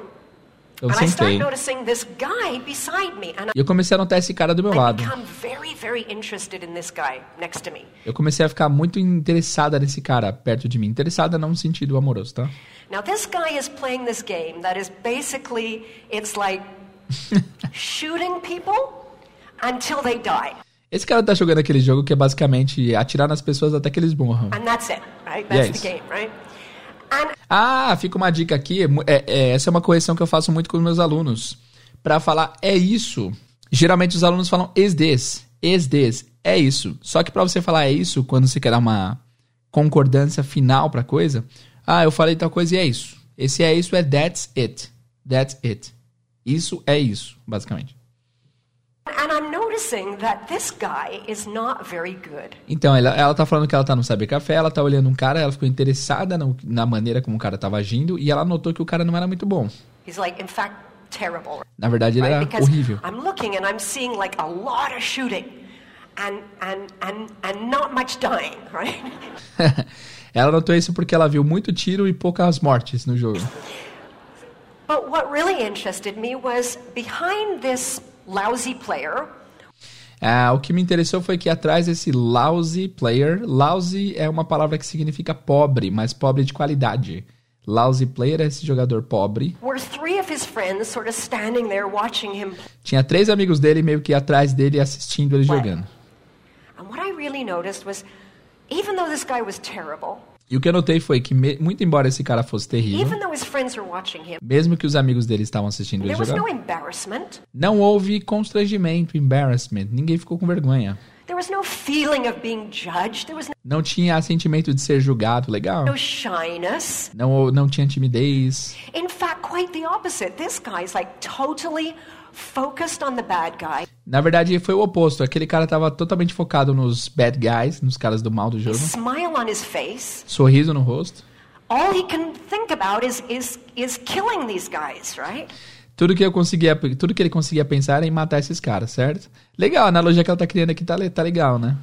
[0.82, 1.38] Eu and I start sentei.
[1.38, 4.72] noticing this guy beside me, and E eu comecei a notar esse cara do meu
[4.72, 5.02] I lado.
[5.02, 7.84] become very, very interested in this guy next to me.
[8.04, 10.88] Eu comecei a ficar muito interessada nesse cara perto de mim.
[10.88, 12.50] Interessada não no sentido amoroso, tá?
[12.90, 16.62] Now, this guy is playing this game that is basically, it's like
[17.72, 18.74] shooting people
[19.62, 20.54] until they die.
[20.90, 24.14] Esse cara tá jogando aquele jogo que é basicamente atirar nas pessoas até que eles
[24.14, 24.46] morram.
[24.52, 25.48] And that's it, right?
[25.48, 25.80] That's Yes.
[25.80, 26.30] the game, right?
[27.48, 28.82] Ah, fica uma dica aqui.
[28.82, 31.58] é é- é, essa é uma correção que eu faço muito com os meus alunos.
[32.02, 33.32] Pra falar é isso.
[33.70, 36.96] Geralmente os alunos falam is this, is this, é isso.
[37.02, 39.18] Só que pra você falar é isso, quando você quer dar uma
[39.70, 41.44] concordância final pra coisa,
[41.86, 43.16] ah, eu falei tal coisa e é isso.
[43.36, 44.88] Esse é isso é that's it.
[45.28, 45.92] That's it.
[46.46, 47.96] Isso é isso, basicamente.
[52.68, 55.40] Então, ela, ela tá falando que ela tá no Cybercafé, ela tá olhando um cara,
[55.40, 58.82] ela ficou interessada no- na maneira como o cara tava agindo e ela notou que
[58.82, 59.68] o cara não era muito bom.
[60.06, 60.74] He's like, in fact,
[61.10, 61.62] terrible.
[61.78, 62.54] Na verdade, ele Right?
[62.54, 62.98] era horrível.
[63.04, 65.44] I'm looking and I'm seeing like a lot of shooting
[66.16, 69.02] and, and, and, and not much dying, right?
[70.34, 73.40] ela notou isso porque ela viu muito tiro e poucas mortes no jogo.
[74.86, 79.26] But what really interested me was behind this lousy player
[80.20, 84.78] Ah, o que me interessou foi que atrás desse lousy player, lousy é uma palavra
[84.78, 87.24] que significa pobre, mas pobre de qualidade.
[87.66, 89.56] Lousy player é esse jogador pobre.
[89.62, 92.54] were three of his friends sort of standing there watching him.
[92.82, 95.84] Tinha três amigos dele meio que atrás dele assistindo ele jogando.
[96.78, 98.04] And what I really noticed was
[98.70, 100.18] even though this guy was terrible,
[100.50, 103.08] E o que eu notei foi que, me- muito embora esse cara fosse terrível,
[104.42, 106.38] mesmo que os amigos dele estavam assistindo ele jogar,
[107.52, 109.88] não houve constrangimento, embarrassment.
[109.90, 110.98] Ninguém ficou com vergonha.
[111.26, 113.24] There was no feeling of being judged.
[113.26, 115.86] There was Não tinha sentimento de ser julgado, legal.
[117.14, 118.76] Não, não tinha timidez.
[118.94, 120.32] In fact, quite the opposite.
[120.32, 121.94] This guy's like totally
[122.34, 123.86] focused on the bad guy.
[124.06, 125.22] Na verdade, foi o oposto.
[125.22, 128.76] Aquele cara tava totalmente focado nos bad guys, nos caras do mal do jogo.
[128.76, 130.24] Smile on his face.
[130.26, 131.22] Sorriso no rosto.
[131.68, 135.48] All he can think about is is is killing these guys, right?
[135.96, 139.30] Tudo que eu conseguia, tudo que ele conseguia pensar era em matar esses caras, certo?
[139.56, 141.76] Legal, a analogia que ela tá criando aqui tá, tá legal, né?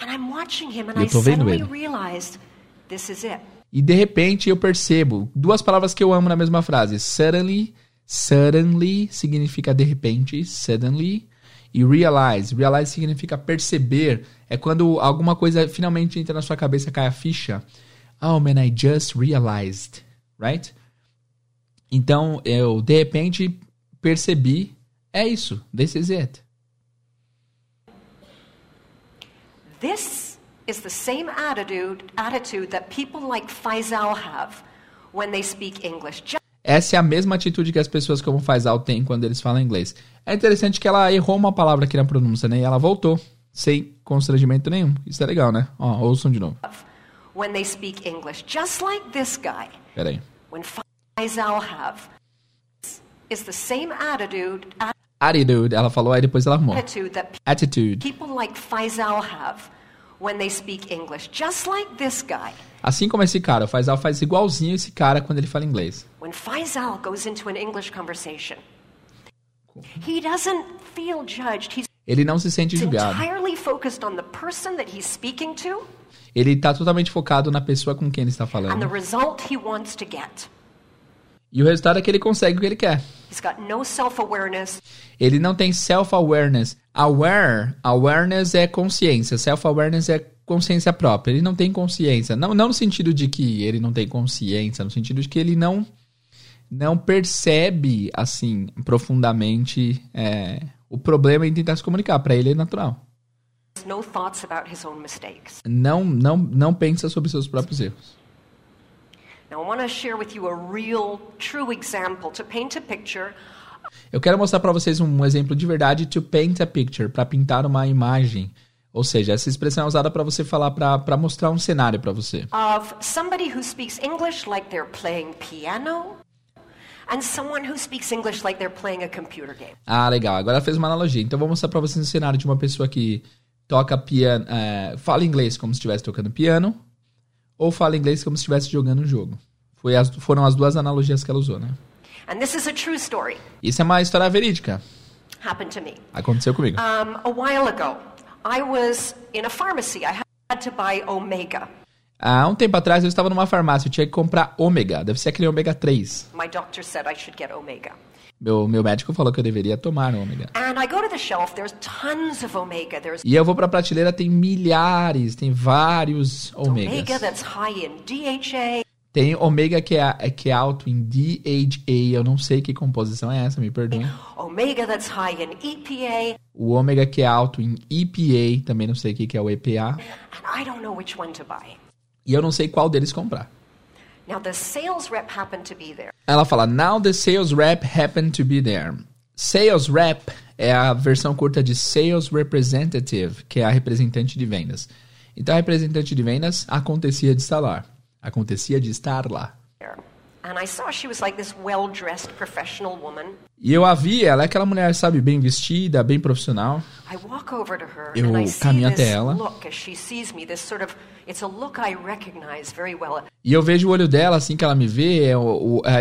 [0.00, 1.64] And I'm watching him and Eu tô vendo ele.
[1.64, 2.38] realized
[2.88, 3.40] this is it.
[3.72, 6.98] E de repente eu percebo duas palavras que eu amo na mesma frase.
[6.98, 7.74] Suddenly,
[8.10, 11.28] suddenly significa de repente, suddenly,
[11.72, 12.52] e realize.
[12.52, 14.26] Realize significa perceber.
[14.48, 17.62] É quando alguma coisa finalmente entra na sua cabeça, cai a ficha.
[18.20, 20.02] Oh man, I just realized,
[20.40, 20.74] right?
[21.88, 23.60] Então eu de repente
[24.02, 24.74] percebi,
[25.12, 26.42] é isso, this is it.
[29.78, 34.64] This is the same attitude, attitude that people like Faisal have
[35.12, 36.39] when they speak English.
[36.62, 39.94] Essa é a mesma atitude que as pessoas como Faisal têm quando eles falam inglês.
[40.26, 42.58] É interessante que ela errou uma palavra aqui na pronúncia, né?
[42.58, 43.18] E ela voltou,
[43.52, 44.94] sem constrangimento nenhum.
[45.06, 45.68] Isso é legal, né?
[45.78, 46.56] Ó, ouçam de novo.
[47.34, 50.20] when they speak English, just like this guy, Pera aí.
[50.52, 50.62] when
[51.18, 52.00] Faisal have.
[53.30, 54.66] Is the same attitude,
[55.20, 56.74] Attitude, ela falou, aí depois ela arrumou.
[56.76, 57.98] attitude that Attitude.
[57.98, 59.70] people like Faisal have
[60.20, 62.52] when they speak English, just like this guy.
[62.82, 66.06] Assim como esse cara, o Faisal faz igualzinho esse cara quando ele fala inglês.
[66.20, 68.56] When Faisal goes into an English conversation,
[70.06, 70.64] he doesn't
[70.94, 71.78] feel judged.
[71.78, 73.16] He's Ele não se sente julgado.
[76.34, 78.82] Ele tá totalmente focado na pessoa com quem ele está falando.
[81.52, 83.02] E o resultado é que ele consegue o que ele quer.
[83.30, 84.80] He's got no self awareness.
[85.18, 86.76] Ele não tem self-awareness.
[86.94, 89.36] Aware, awareness é consciência.
[89.36, 91.30] Self-awareness é consciência própria.
[91.30, 92.34] Ele não tem consciência.
[92.34, 95.54] Não, não no sentido de que ele não tem consciência, no sentido de que ele
[95.54, 95.86] não
[96.68, 102.18] não percebe assim profundamente é, o problema em tentar se comunicar.
[102.18, 103.06] Para ele é natural.
[103.86, 105.62] no thoughts about his own mistakes.
[105.64, 108.16] Não, não, não pensa sobre seus próprios erros.
[114.12, 117.64] Eu quero mostrar para vocês um exemplo de verdade to paint a picture, para pintar
[117.64, 118.52] uma imagem.
[118.92, 122.46] Ou seja, essa expressão é usada para você falar, para mostrar um cenário para você.
[122.52, 126.16] of somebody who speaks English like they're playing piano
[127.12, 129.72] and someone who speaks English like they're playing a computer game.
[129.86, 130.34] Ah, legal.
[130.36, 131.22] Agora ela fez uma analogia.
[131.22, 133.22] Então eu vou mostrar para vocês um cenário de uma pessoa que
[133.68, 136.74] toca piano, é, fala inglês como se estivesse tocando piano,
[137.56, 139.38] ou fala inglês como se estivesse jogando um jogo.
[139.76, 141.68] Foi as- foram as duas analogias que ela usou, né?
[142.26, 143.36] And this is a true story.
[143.62, 144.82] Isso é uma história verídica.
[145.44, 145.94] Happened to me.
[146.12, 146.76] Aconteceu comigo.
[146.78, 147.96] Um, a while ago,
[148.44, 150.04] I was in a pharmacy.
[150.04, 151.68] I had to buy Omega.
[152.18, 155.02] Há um tempo atrás eu estava numa farmácia, eu tinha que comprar ômega.
[155.04, 156.28] Deve ser aquele ômega 3.
[156.34, 157.92] My doctor said I should get Omega.
[158.38, 160.48] Meu, meu médico falou que eu deveria tomar ômega.
[160.54, 163.00] And I go to the shelf, there's tons of Omega.
[163.00, 167.20] There's E eu vou pra prateleira, tem milhares, tem vários Omega ômegas.
[167.20, 172.38] that's high in DHA, Tem ômega que é, que é alto em DHA, eu não
[172.38, 174.06] sei que composição é essa, me perdoem.
[174.36, 179.12] Omega that's high in EPA, O ômega que é alto em EPA, também não sei
[179.12, 179.98] o que que é o EPA.
[179.98, 181.76] and I don't know which one to buy.
[182.24, 183.50] E eu não sei qual deles comprar.
[184.28, 186.10] Now, the sales rep happened to be there.
[186.24, 188.96] Ela fala, now the sales rep happened to be there.
[189.34, 194.88] Sales rep é a versão curta de sales representative, que é a representante de vendas.
[195.36, 197.84] Então a representante de vendas acontecia de lá.
[198.22, 199.54] Acontecia de estar lá.
[203.58, 206.82] E eu a vi, ela é aquela mulher, sabe, bem vestida, bem profissional.
[207.12, 209.34] I walk over to her Eu caminho até ela.
[209.34, 210.94] look as she sees me, this sort of,
[211.28, 213.22] it's a look I recognize very well.
[213.44, 215.34] E eu vejo o olho dela, assim que ela me vê, é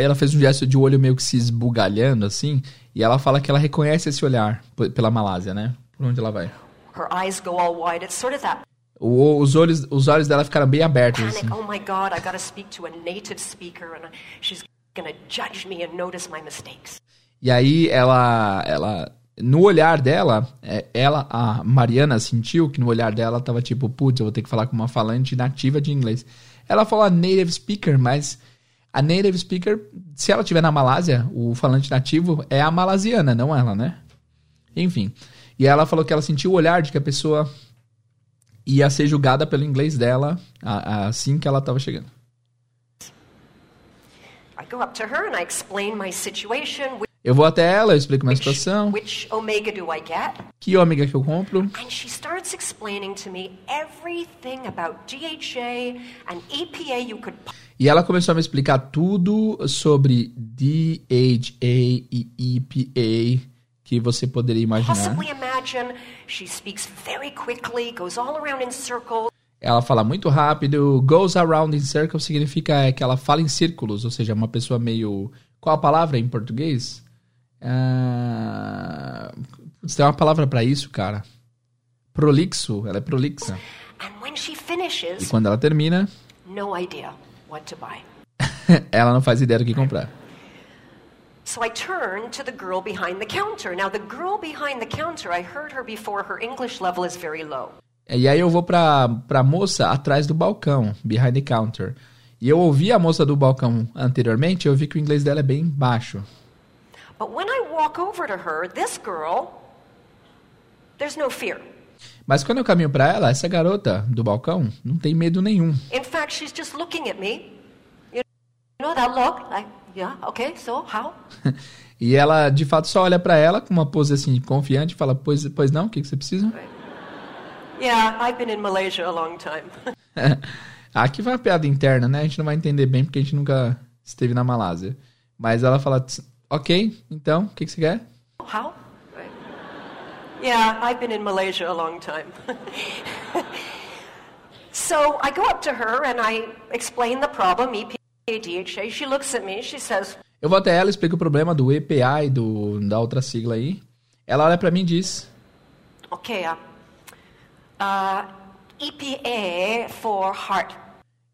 [0.02, 2.62] ela fez um gesto de olho meio que se esbugalhando, assim,
[2.96, 4.64] e ela fala que ela reconhece esse olhar
[4.96, 5.76] pela Malásia, né?
[5.98, 6.50] Por onde ela vai.
[6.96, 8.04] Her eyes go all wide.
[8.04, 8.69] It's sort of that
[9.00, 11.48] O- os, olhos, os olhos dela ficaram bem abertos, assim.
[11.52, 14.64] Oh my God, I got to speak to a native speaker and I- she's
[14.96, 17.00] going to judge me and notice my mistakes.
[17.42, 23.14] E aí ela, ela, no olhar dela, é, ela, a Mariana sentiu que no olhar
[23.16, 26.26] dela tava tipo, putz, eu vou ter que falar com uma falante nativa de inglês.
[26.68, 28.38] Ela falou a native speaker, mas
[28.92, 29.80] a native speaker,
[30.16, 33.98] se ela estiver na Malásia, o falante nativo é a malasiana, não ela, né?
[34.76, 35.14] Enfim.
[35.58, 37.50] E ela falou que ela sentiu o olhar de que a pessoa
[38.70, 42.06] ia ser julgada pelo inglês dela assim que ela tava chegando.
[47.22, 48.94] Eu vou até ela, eu explico minha situação,
[50.60, 56.42] que ômega que eu compro, And she starts explaining to me everything about DHA and
[56.50, 57.36] EPA you could
[57.80, 63.49] E ela começou a me explicar tudo sobre DHA e EPA
[63.90, 64.94] que você poderia imaginar.
[69.60, 74.06] Ela fala muito rápido, goes around in circles significa é que ela fala em círculos,
[74.06, 75.32] ou seja, uma pessoa meio.
[75.60, 77.04] Qual a palavra em português?
[77.60, 79.34] Ah,
[79.98, 81.24] tem uma palavra pra isso, cara.
[82.14, 83.58] Prolixo, ela é prolixa.
[84.36, 86.08] She E finishes, quando ela termina,
[88.92, 90.19] ela não faz ideia do que comprar.
[91.50, 93.76] So I turned to the girl behind the counter.
[93.76, 97.44] Now, the girl behind the counter, I heard her before, her English level is very
[97.44, 97.72] low.
[98.08, 101.96] E aí eu vou pra, pra moça atrás do balcão, behind the counter.
[102.40, 105.44] E eu ouvi a moça do balcão anteriormente, eu vi que o inglês dela é
[105.44, 106.24] bem baixo.
[107.18, 109.48] But when I walk over to her, this girl,
[111.00, 111.60] there's no fear.
[112.28, 115.74] Mas quando eu caminho pra ela, essa garota do balcão não tem medo nenhum.
[115.92, 117.59] In fact, she's just looking at me.
[118.82, 119.50] You know that look?
[119.50, 121.14] Like, yeah, okay, so how?
[122.02, 125.14] E ela, de fato, só olha pra ela com uma pose assim, confiante e fala:
[125.14, 126.50] Pois, pois não, o que, que você precisa?
[127.82, 129.70] Yeah, I've been in Malaysia a long time.
[130.96, 132.22] Aqui vai uma piada interna, né?
[132.22, 134.98] A gente não vai entender bem porque a gente nunca esteve na Malásia.
[135.38, 136.06] Mas ela fala:
[136.50, 138.02] Ok, então, o que, que você quer?
[138.40, 138.74] How?
[140.42, 142.32] Yeah, I've been in Malaysia a long time.
[144.72, 147.99] so I go up to her and I explain the problem, E
[148.38, 148.90] EPA, DHA.
[148.90, 152.24] She looks at me, she says, Eu vou até ela, explico o problema do EPA
[152.24, 153.82] e do, da outra sigla aí.
[154.26, 155.28] Ela olha pra mim e diz:
[156.12, 156.56] okay, uh,
[157.82, 158.26] uh,
[158.80, 160.76] EPA for heart.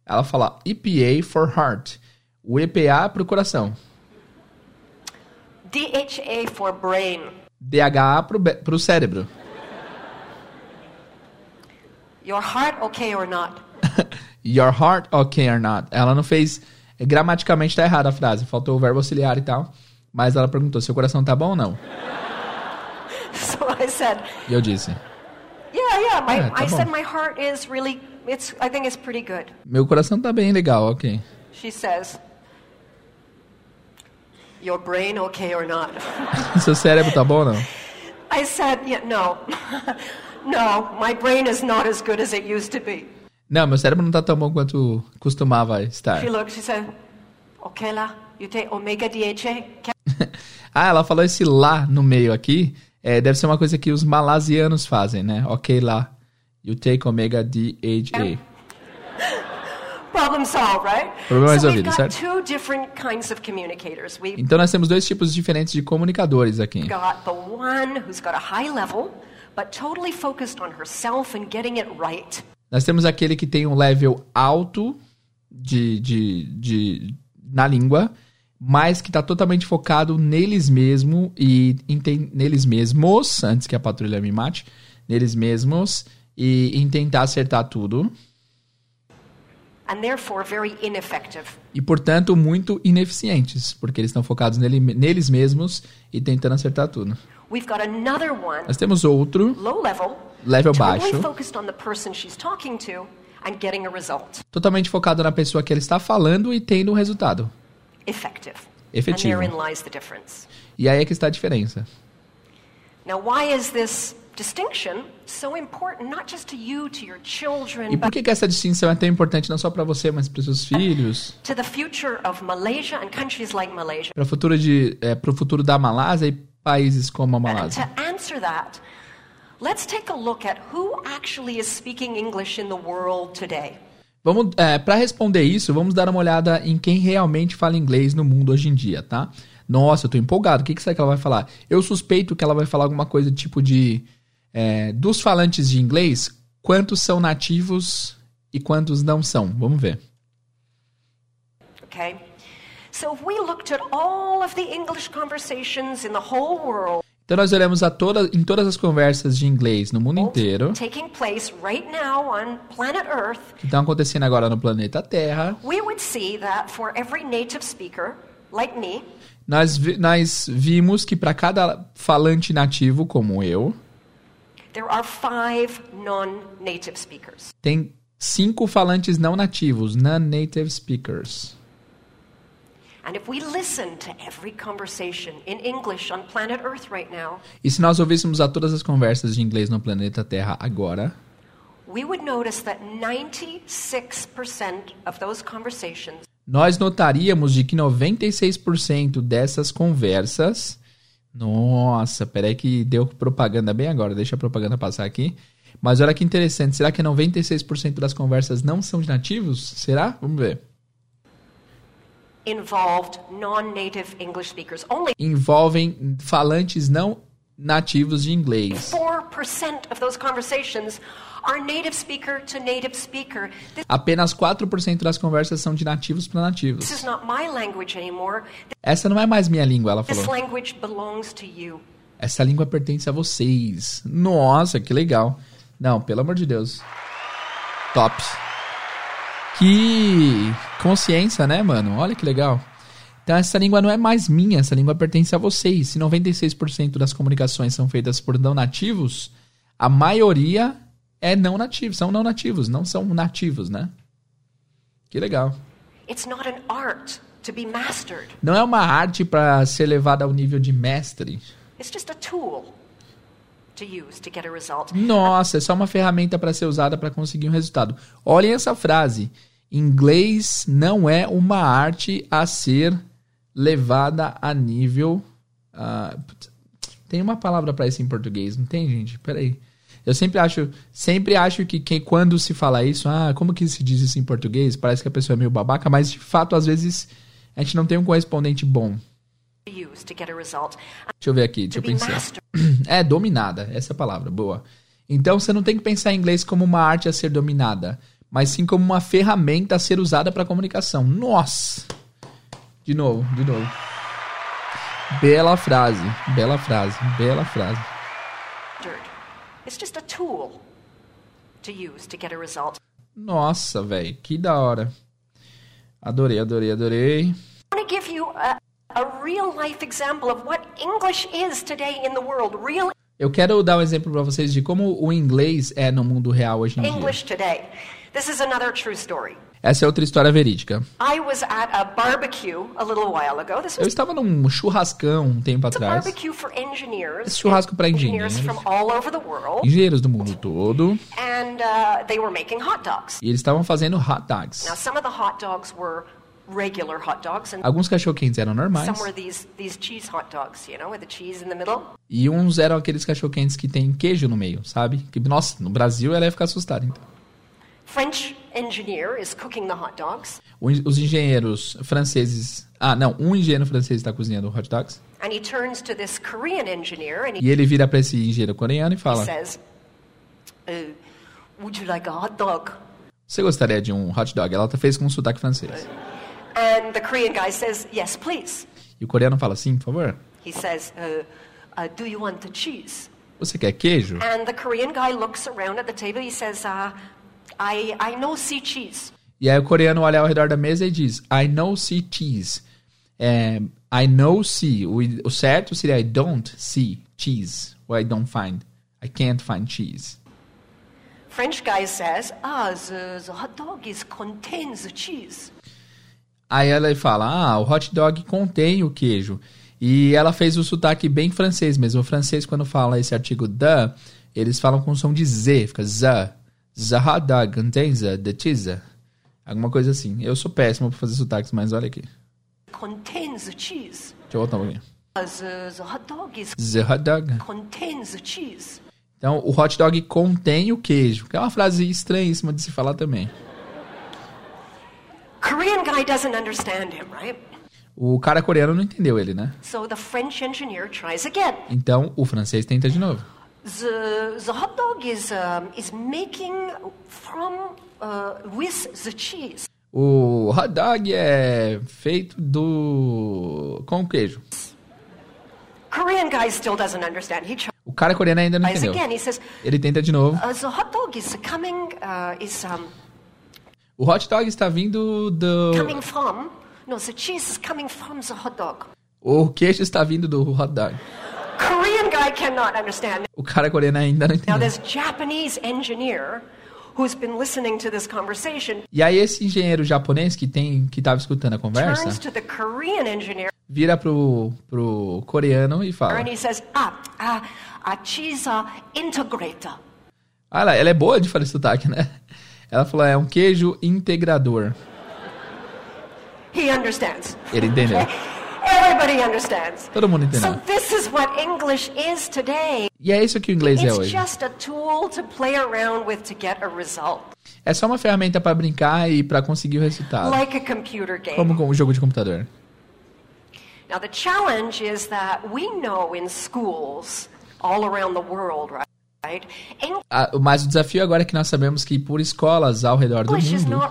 [0.05, 1.99] Ela fala EPA for heart.
[2.43, 3.75] O EPA pro coração.
[5.71, 7.21] DHA for brain.
[7.59, 9.27] DHA be- pro cérebro.
[12.23, 13.61] Your heart okay or not?
[14.43, 15.87] Your heart okay or not?
[15.91, 16.61] Ela não fez.
[16.99, 18.45] Gramaticalmente tá errada a frase.
[18.45, 19.73] Faltou o verbo auxiliar e tal.
[20.13, 21.77] Mas ela perguntou: seu coração tá bom ou não?
[23.33, 24.95] So I said, E eu disse:
[25.73, 26.21] yeah, yeah.
[26.25, 26.91] My, Ah, tá I said bom.
[26.91, 29.51] my heart is really, it's, I think it's pretty good.
[29.65, 31.19] meu coração tá bem legal, ok.
[31.51, 32.17] She says,
[34.61, 35.91] your brain okay or not?
[36.63, 37.55] Seu cérebro tá bom ou não?
[38.31, 39.37] I said, yeah, no.
[40.49, 43.05] no, my brain is not as good as it used to be.
[43.49, 46.19] Não, meu cérebro não tá tão bom quanto costumava estar.
[46.21, 46.85] She looked, she said,
[47.63, 49.65] okay, la, you take omega DHA?
[50.77, 52.75] Ah, ela falou esse lá no meio aqui.
[53.01, 55.45] É, deve ser uma coisa que os malasianos fazem, né?
[55.47, 56.11] Ok lá.
[56.65, 58.37] You take omega DHA.
[60.11, 61.09] Problem solved, right?
[61.29, 62.19] Problema resolvido, got certo?
[62.19, 64.19] two different kinds of communicators.
[64.21, 66.81] We've Então nós temos dois tipos diferentes de comunicadores aqui.
[66.87, 69.11] got the one who's got a high level,
[69.55, 72.43] but totally focused on herself and getting it right.
[72.71, 74.95] Nós temos aquele que tem um level alto
[75.51, 77.15] de, de, de
[77.51, 78.11] na língua,
[78.59, 84.19] mas que está totalmente focado neles mesmo e enten- neles mesmos, antes que a patrulha
[84.19, 84.65] me mate,
[85.07, 88.11] neles mesmos e em tentar acertar tudo.
[89.87, 91.45] And therefore very ineffective.
[91.71, 97.15] E, portanto, muito ineficientes, porque eles estão focados nele- neles mesmos e tentando acertar tudo.
[98.67, 101.11] Nós temos outro, low level, level baixo,
[104.51, 107.51] totalmente focado na pessoa que ela está falando e tendo um resultado.
[108.07, 108.55] Effective.
[108.93, 109.33] Efetivo.
[109.33, 110.47] And therein lies the difference.
[110.77, 111.85] E aí é que está a diferença.
[113.05, 117.97] Now, why is this distinction so important, not just to you, to your children, E
[117.97, 120.65] por que, que essa distinção é tão importante não só para você, mas para seus
[120.65, 124.11] filhos, to the future of Malaysia and countries like Malaysia?
[124.13, 126.31] para o futuro de, é, para o futuro da Malásia e
[126.63, 127.89] países como a Malásia?
[129.59, 133.77] Let's take a look at who actually is speaking English in the world today.
[134.23, 138.51] Vamos, para responder isso, vamos dar uma olhada em quem realmente fala inglês no mundo
[138.51, 139.29] hoje em dia, tá?
[139.69, 140.63] Nossa, eu tô empolgado.
[140.63, 141.47] O que, que será que ela vai falar?
[141.69, 144.03] Eu suspeito que ela vai falar alguma coisa tipo de
[144.51, 148.17] é, dos falantes de inglês, quantos são nativos
[148.51, 149.47] e quantos não são?
[149.47, 149.99] Vamos ver.
[151.83, 152.15] Okay?
[152.91, 157.37] So if we looked at all of the English conversations in the whole world Então
[157.37, 160.73] nós olhamos a toda, em todas as conversas de inglês no mundo inteiro
[161.63, 161.85] right
[163.07, 165.57] Earth, que estão acontecendo agora no planeta Terra,
[167.65, 168.13] speaker,
[168.53, 169.03] like me,
[169.47, 173.73] nós, vi- nós vimos que para cada falante nativo como eu,
[174.73, 177.53] there are five non-native speakers.
[177.59, 181.55] tem cinco falantes não nativos, non-native speakers.
[187.63, 191.13] E se nós ouvíssemos a todas as conversas de inglês no planeta Terra agora,
[191.87, 200.79] we would notice that 96% of those conversations nós notaríamos de que 96% dessas conversas.
[201.33, 205.35] Nossa, peraí que deu propaganda bem agora, deixa a propaganda passar aqui.
[205.81, 209.69] Mas olha que interessante, será que 96% das conversas não são de nativos?
[209.69, 210.17] Será?
[210.21, 210.55] Vamos ver.
[210.55, 210.75] involved
[211.25, 211.97] non-native English speakers.
[211.97, 212.34] Only
[215.19, 217.17] envolvem falantes não
[217.57, 218.91] nativos de inglês.
[218.91, 220.99] 4% of those conversations
[221.43, 223.49] are native speaker to native speaker.
[223.75, 226.91] This, Apenas 4% das conversas são de nativos para this nativos.
[226.91, 228.43] is not my language anymore.
[228.83, 230.41] Essa não é mais minha língua, ela This falou.
[230.41, 231.79] language belongs to you.
[232.19, 234.01] Essa língua pertence a vocês.
[234.05, 235.39] Nossa, que legal.
[235.79, 236.81] Não, pelo amor de Deus.
[237.93, 238.15] Top.
[239.57, 241.97] Que consciência, né, mano?
[241.97, 242.59] Olha que legal.
[243.23, 245.89] Então essa língua não é mais minha, essa língua pertence a vocês.
[245.89, 249.31] Se 96% das comunicações são feitas por não nativos,
[249.79, 250.75] a maioria
[251.19, 253.89] é não nativos, são não nativos, não são nativos, né?
[255.09, 255.55] Que legal.
[258.43, 261.41] Não é uma arte para ser levada ao nível de mestre.
[261.79, 262.73] It's just a tool to use to
[263.05, 263.64] get a result.
[264.95, 267.95] Nossa, é só uma ferramenta para ser usada para conseguir um resultado.
[268.23, 269.31] Olhem essa frase.
[269.71, 272.97] Inglês não é uma arte a ser
[273.53, 275.21] levada a nível.
[276.27, 276.49] putz,
[277.07, 279.19] tem uma palavra para isso em português, não tem, gente?
[279.19, 279.59] Peraí.
[280.05, 283.83] Eu sempre acho, sempre acho que, que quando se fala isso, ah, como que se
[283.83, 284.75] diz isso em português?
[284.75, 287.07] Parece que a pessoa é meio babaca, mas de fato, às vezes,
[287.55, 288.97] a gente não tem um correspondente bom.
[289.67, 292.21] Deixa eu ver aqui, deixa To eu pensar.
[292.87, 293.69] É, dominada.
[293.73, 294.63] Essa é a palavra, boa.
[295.09, 297.99] Então você não tem que pensar em inglês como uma arte a ser dominada,
[298.29, 301.03] mas sim como uma ferramenta a ser usada para comunicação.
[301.03, 301.85] Nossa!
[302.83, 303.69] De novo, de novo.
[305.21, 306.03] Bela frase,
[306.35, 307.95] bela frase, bela frase.
[309.65, 310.61] It's just a tool
[311.63, 312.79] to use to get a result.
[313.15, 314.93] Nossa, velho, que da hora.
[315.99, 317.21] Adorei, adorei, adorei.
[317.23, 317.33] I
[317.73, 318.59] want to give you a,
[318.95, 322.55] a real life example of what English is today in the world.
[322.57, 326.31] Real Eu quero dar um exemplo para vocês de como o inglês é no mundo
[326.31, 326.91] real hoje em dia.
[326.91, 327.63] English today.
[328.13, 329.37] This is another true story.
[329.63, 330.83] Essa é outra história verídica.
[331.01, 333.61] I was at a barbecue a little while ago.
[333.63, 336.03] This Eu estava num churrascão um tempo a atrás.
[336.03, 337.25] barbecue for engineers.
[337.27, 338.37] Esse churrasco para engenheiros.
[338.39, 340.99] from all over the world, Engenheiros do mundo todo.
[341.17, 343.19] and uh, they were making hot dogs.
[343.23, 344.67] E eles estavam fazendo hot dogs.
[347.63, 348.85] Alguns cachorro-quentes eram normais.
[348.85, 351.81] some were these these cheese hot dogs, you know, with the cheese in the middle.
[352.09, 354.99] E uns eram aqueles cachorro-quentes que tem queijo no meio, sabe?
[355.11, 356.85] Que, nossa, no Brasil ela ia ficar assustada.
[356.85, 357.01] Então.
[357.85, 362.67] French engineer is cooking the hot dogs, Os engenheiros franceses...
[362.79, 363.15] Ah, não.
[363.19, 364.99] Um engenheiro francês está cozinhando hot dogs.
[365.21, 368.53] and he turns to this Korean engineer and he E ele vira para esse engenheiro
[368.55, 369.23] coreano e fala...
[369.23, 369.59] says,
[370.67, 370.93] uh,
[371.59, 372.71] "Would you like a hot dog?"
[373.27, 374.53] Você gostaria de um hot dog?
[374.53, 375.87] Ela fez com um sotaque francês.
[376.55, 378.67] And the Korean guy says, "Yes, please."
[378.99, 380.15] E o coreano fala, sim, por favor.
[380.43, 381.23] He says, uh,
[381.77, 384.21] uh, "Do you want the cheese?" Você quer queijo?
[384.21, 386.21] And the Korean guy looks around at the table.
[386.21, 386.91] He says, uh,
[387.59, 390.91] "I I know see cheese." E aí o coreano olha ao redor da mesa e
[390.91, 392.61] diz, I know see cheese.
[393.19, 394.85] É, I know see.
[394.85, 397.75] O, o certo seria I don't see cheese.
[397.87, 398.61] Or I don't find.
[399.03, 400.17] I can't find cheese.
[401.29, 405.51] French guy says, "Ah, the, the hot dog is contains cheese."
[406.49, 409.39] Aí ela fala, ah, o hot dog contém o queijo.
[409.79, 412.01] E ela fez o sotaque bem francês mesmo.
[412.01, 413.93] O francês, quando fala esse artigo the,
[414.35, 415.67] eles falam com som de Z.
[415.67, 416.33] Fica the.
[416.77, 418.77] The hot dog contains the, cheese.
[419.45, 420.17] Alguma coisa assim.
[420.21, 422.03] Eu sou péssimo pra fazer sotaques, mas olha aqui.
[422.71, 424.13] Contains the cheese.
[424.23, 424.81] Deixa eu voltar um pouquinho.
[425.13, 427.37] The, the hot dog is The hot dog.
[427.39, 428.81] contains the cheese.
[429.17, 432.93] Então, o hot dog contém o queijo, que é uma frase estranhíssima de se falar
[432.93, 433.29] também.
[435.47, 437.37] Korean guy doesn't understand him, right?
[437.95, 439.53] O cara coreano não entendeu ele, né?
[439.61, 441.53] So the French engineer tries again.
[441.69, 443.23] Então, o francês tenta de novo.
[443.63, 446.53] The, the hot dog is, um, is making
[447.07, 449.67] from, uh, with the cheese.
[449.93, 454.41] O hot dog é feito do com queijo.
[455.89, 457.43] Korean guy still doesn't understand.
[457.45, 458.91] He O cara coreano ainda não entendeu.
[458.91, 459.13] again.
[459.13, 460.35] He says, Ele tenta de novo.
[460.37, 462.83] uh, the hot dog is coming, uh, is um,
[463.97, 466.49] O hot dog está vindo do coming from,
[466.85, 468.85] no, the cheese is coming from the hot dog.
[469.21, 470.95] o queijo está vindo do hot dog.
[471.57, 473.25] Korean guy cannot understand.
[473.35, 474.59] O cara coreano ainda não Now, entendeu.
[474.59, 476.41] this Japanese engineer
[476.97, 481.17] who's been listening to this conversation E aí esse engenheiro japonês que tem que estava
[481.17, 486.27] escutando a turns conversa, to the Korean engineer vira pro pro coreano e fala: and
[486.27, 487.41] he says, ah, uh,
[487.83, 488.47] a cheese
[488.93, 489.79] integrator.
[490.51, 492.09] Ah, ela, ela é boa de fazer sotaque, né?
[492.71, 494.73] Ela falou, é um queijo integrador.
[496.53, 497.37] He understands.
[497.53, 497.99] Ele entendeu.
[498.65, 499.89] Everybody understands.
[499.93, 500.61] Todo mundo So entendeu.
[500.65, 502.89] this is what English is today.
[502.99, 504.17] E é isso que o inglês é It's hoje.
[504.17, 507.21] just a tool to play around with to get a result,
[507.63, 510.31] É só uma ferramenta para brincar e para conseguir o resultado.
[510.31, 511.35] like a computer game.
[511.35, 512.47] Como com o jogo de computador.
[513.89, 517.29] Now the challenge is that we know in schools
[517.61, 518.87] all around the world, right?
[520.09, 523.33] Ah, mas o desafio agora é que nós sabemos que por escolas ao redor do
[523.33, 523.81] mundo,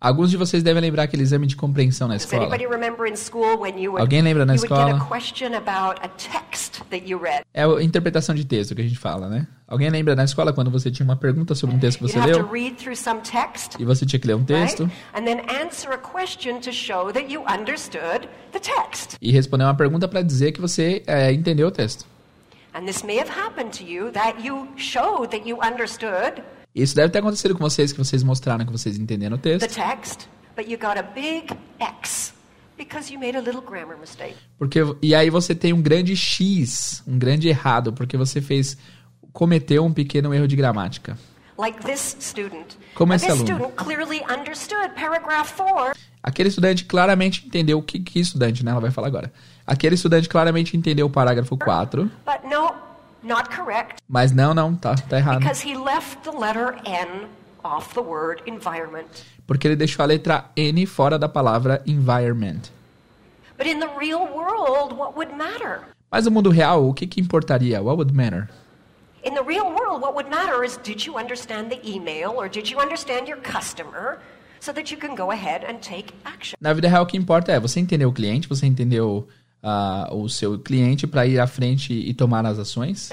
[0.00, 2.44] Alguns de vocês devem lembrar aquele exame de compreensão na escola.
[2.44, 5.08] anybody remember in school when you would, Alguém lembra na you would get a escola?
[5.08, 7.44] question about a text that you read?
[7.52, 9.46] É a interpretação de texto que a gente fala, né?
[9.68, 12.48] Alguém lembra na escola quando você tinha uma pergunta sobre um texto que você leu
[12.50, 15.98] read through some text, e você tinha que ler um texto And then answer a
[15.98, 19.16] question to show that you understood the text.
[19.20, 22.06] e responder uma pergunta para dizer que você é, entendeu o texto.
[22.72, 26.42] And this may have happened to you that you showed that you understood
[26.74, 29.74] Isso deve ter acontecido com vocês, que vocês mostraram que vocês entenderam o the texto,
[29.74, 32.32] text, but you got a big X
[32.78, 34.36] because you made a little grammar mistake.
[34.56, 38.76] porque e aí você tem um grande X, um grande errado, porque você fez
[39.32, 41.18] cometeu um pequeno erro de gramática.
[41.58, 42.76] Like this student.
[42.94, 43.46] Como esse aluno.
[43.46, 48.70] student clearly understood paragraph 4 Aquele estudante claramente entendeu o que que estudante, né?
[48.70, 49.32] Ela vai falar agora.
[49.70, 52.72] Aquele estudante claramente entendeu o parágrafo 4, But no,
[53.22, 55.38] not correct, mas não, não, tá, tá errado.
[55.38, 57.28] because he left the letter N
[57.62, 59.06] off the word environment.
[59.46, 62.72] Porque ele deixou a letra N fora da palavra environment.
[63.56, 65.82] But in the real world, what would matter?
[66.10, 67.80] Mas no mundo real, o que que importaria?
[67.80, 68.48] What would matter?
[69.22, 72.68] In the real world, what would matter is did you understand the email or did
[72.70, 74.18] you understand your customer
[74.58, 76.56] so that you can go ahead and take action?
[76.60, 79.28] Na vida real, o que importa é você entendeu o cliente, você entendeu
[79.62, 83.10] ah, o seu cliente para ir à frente e tomar as ações.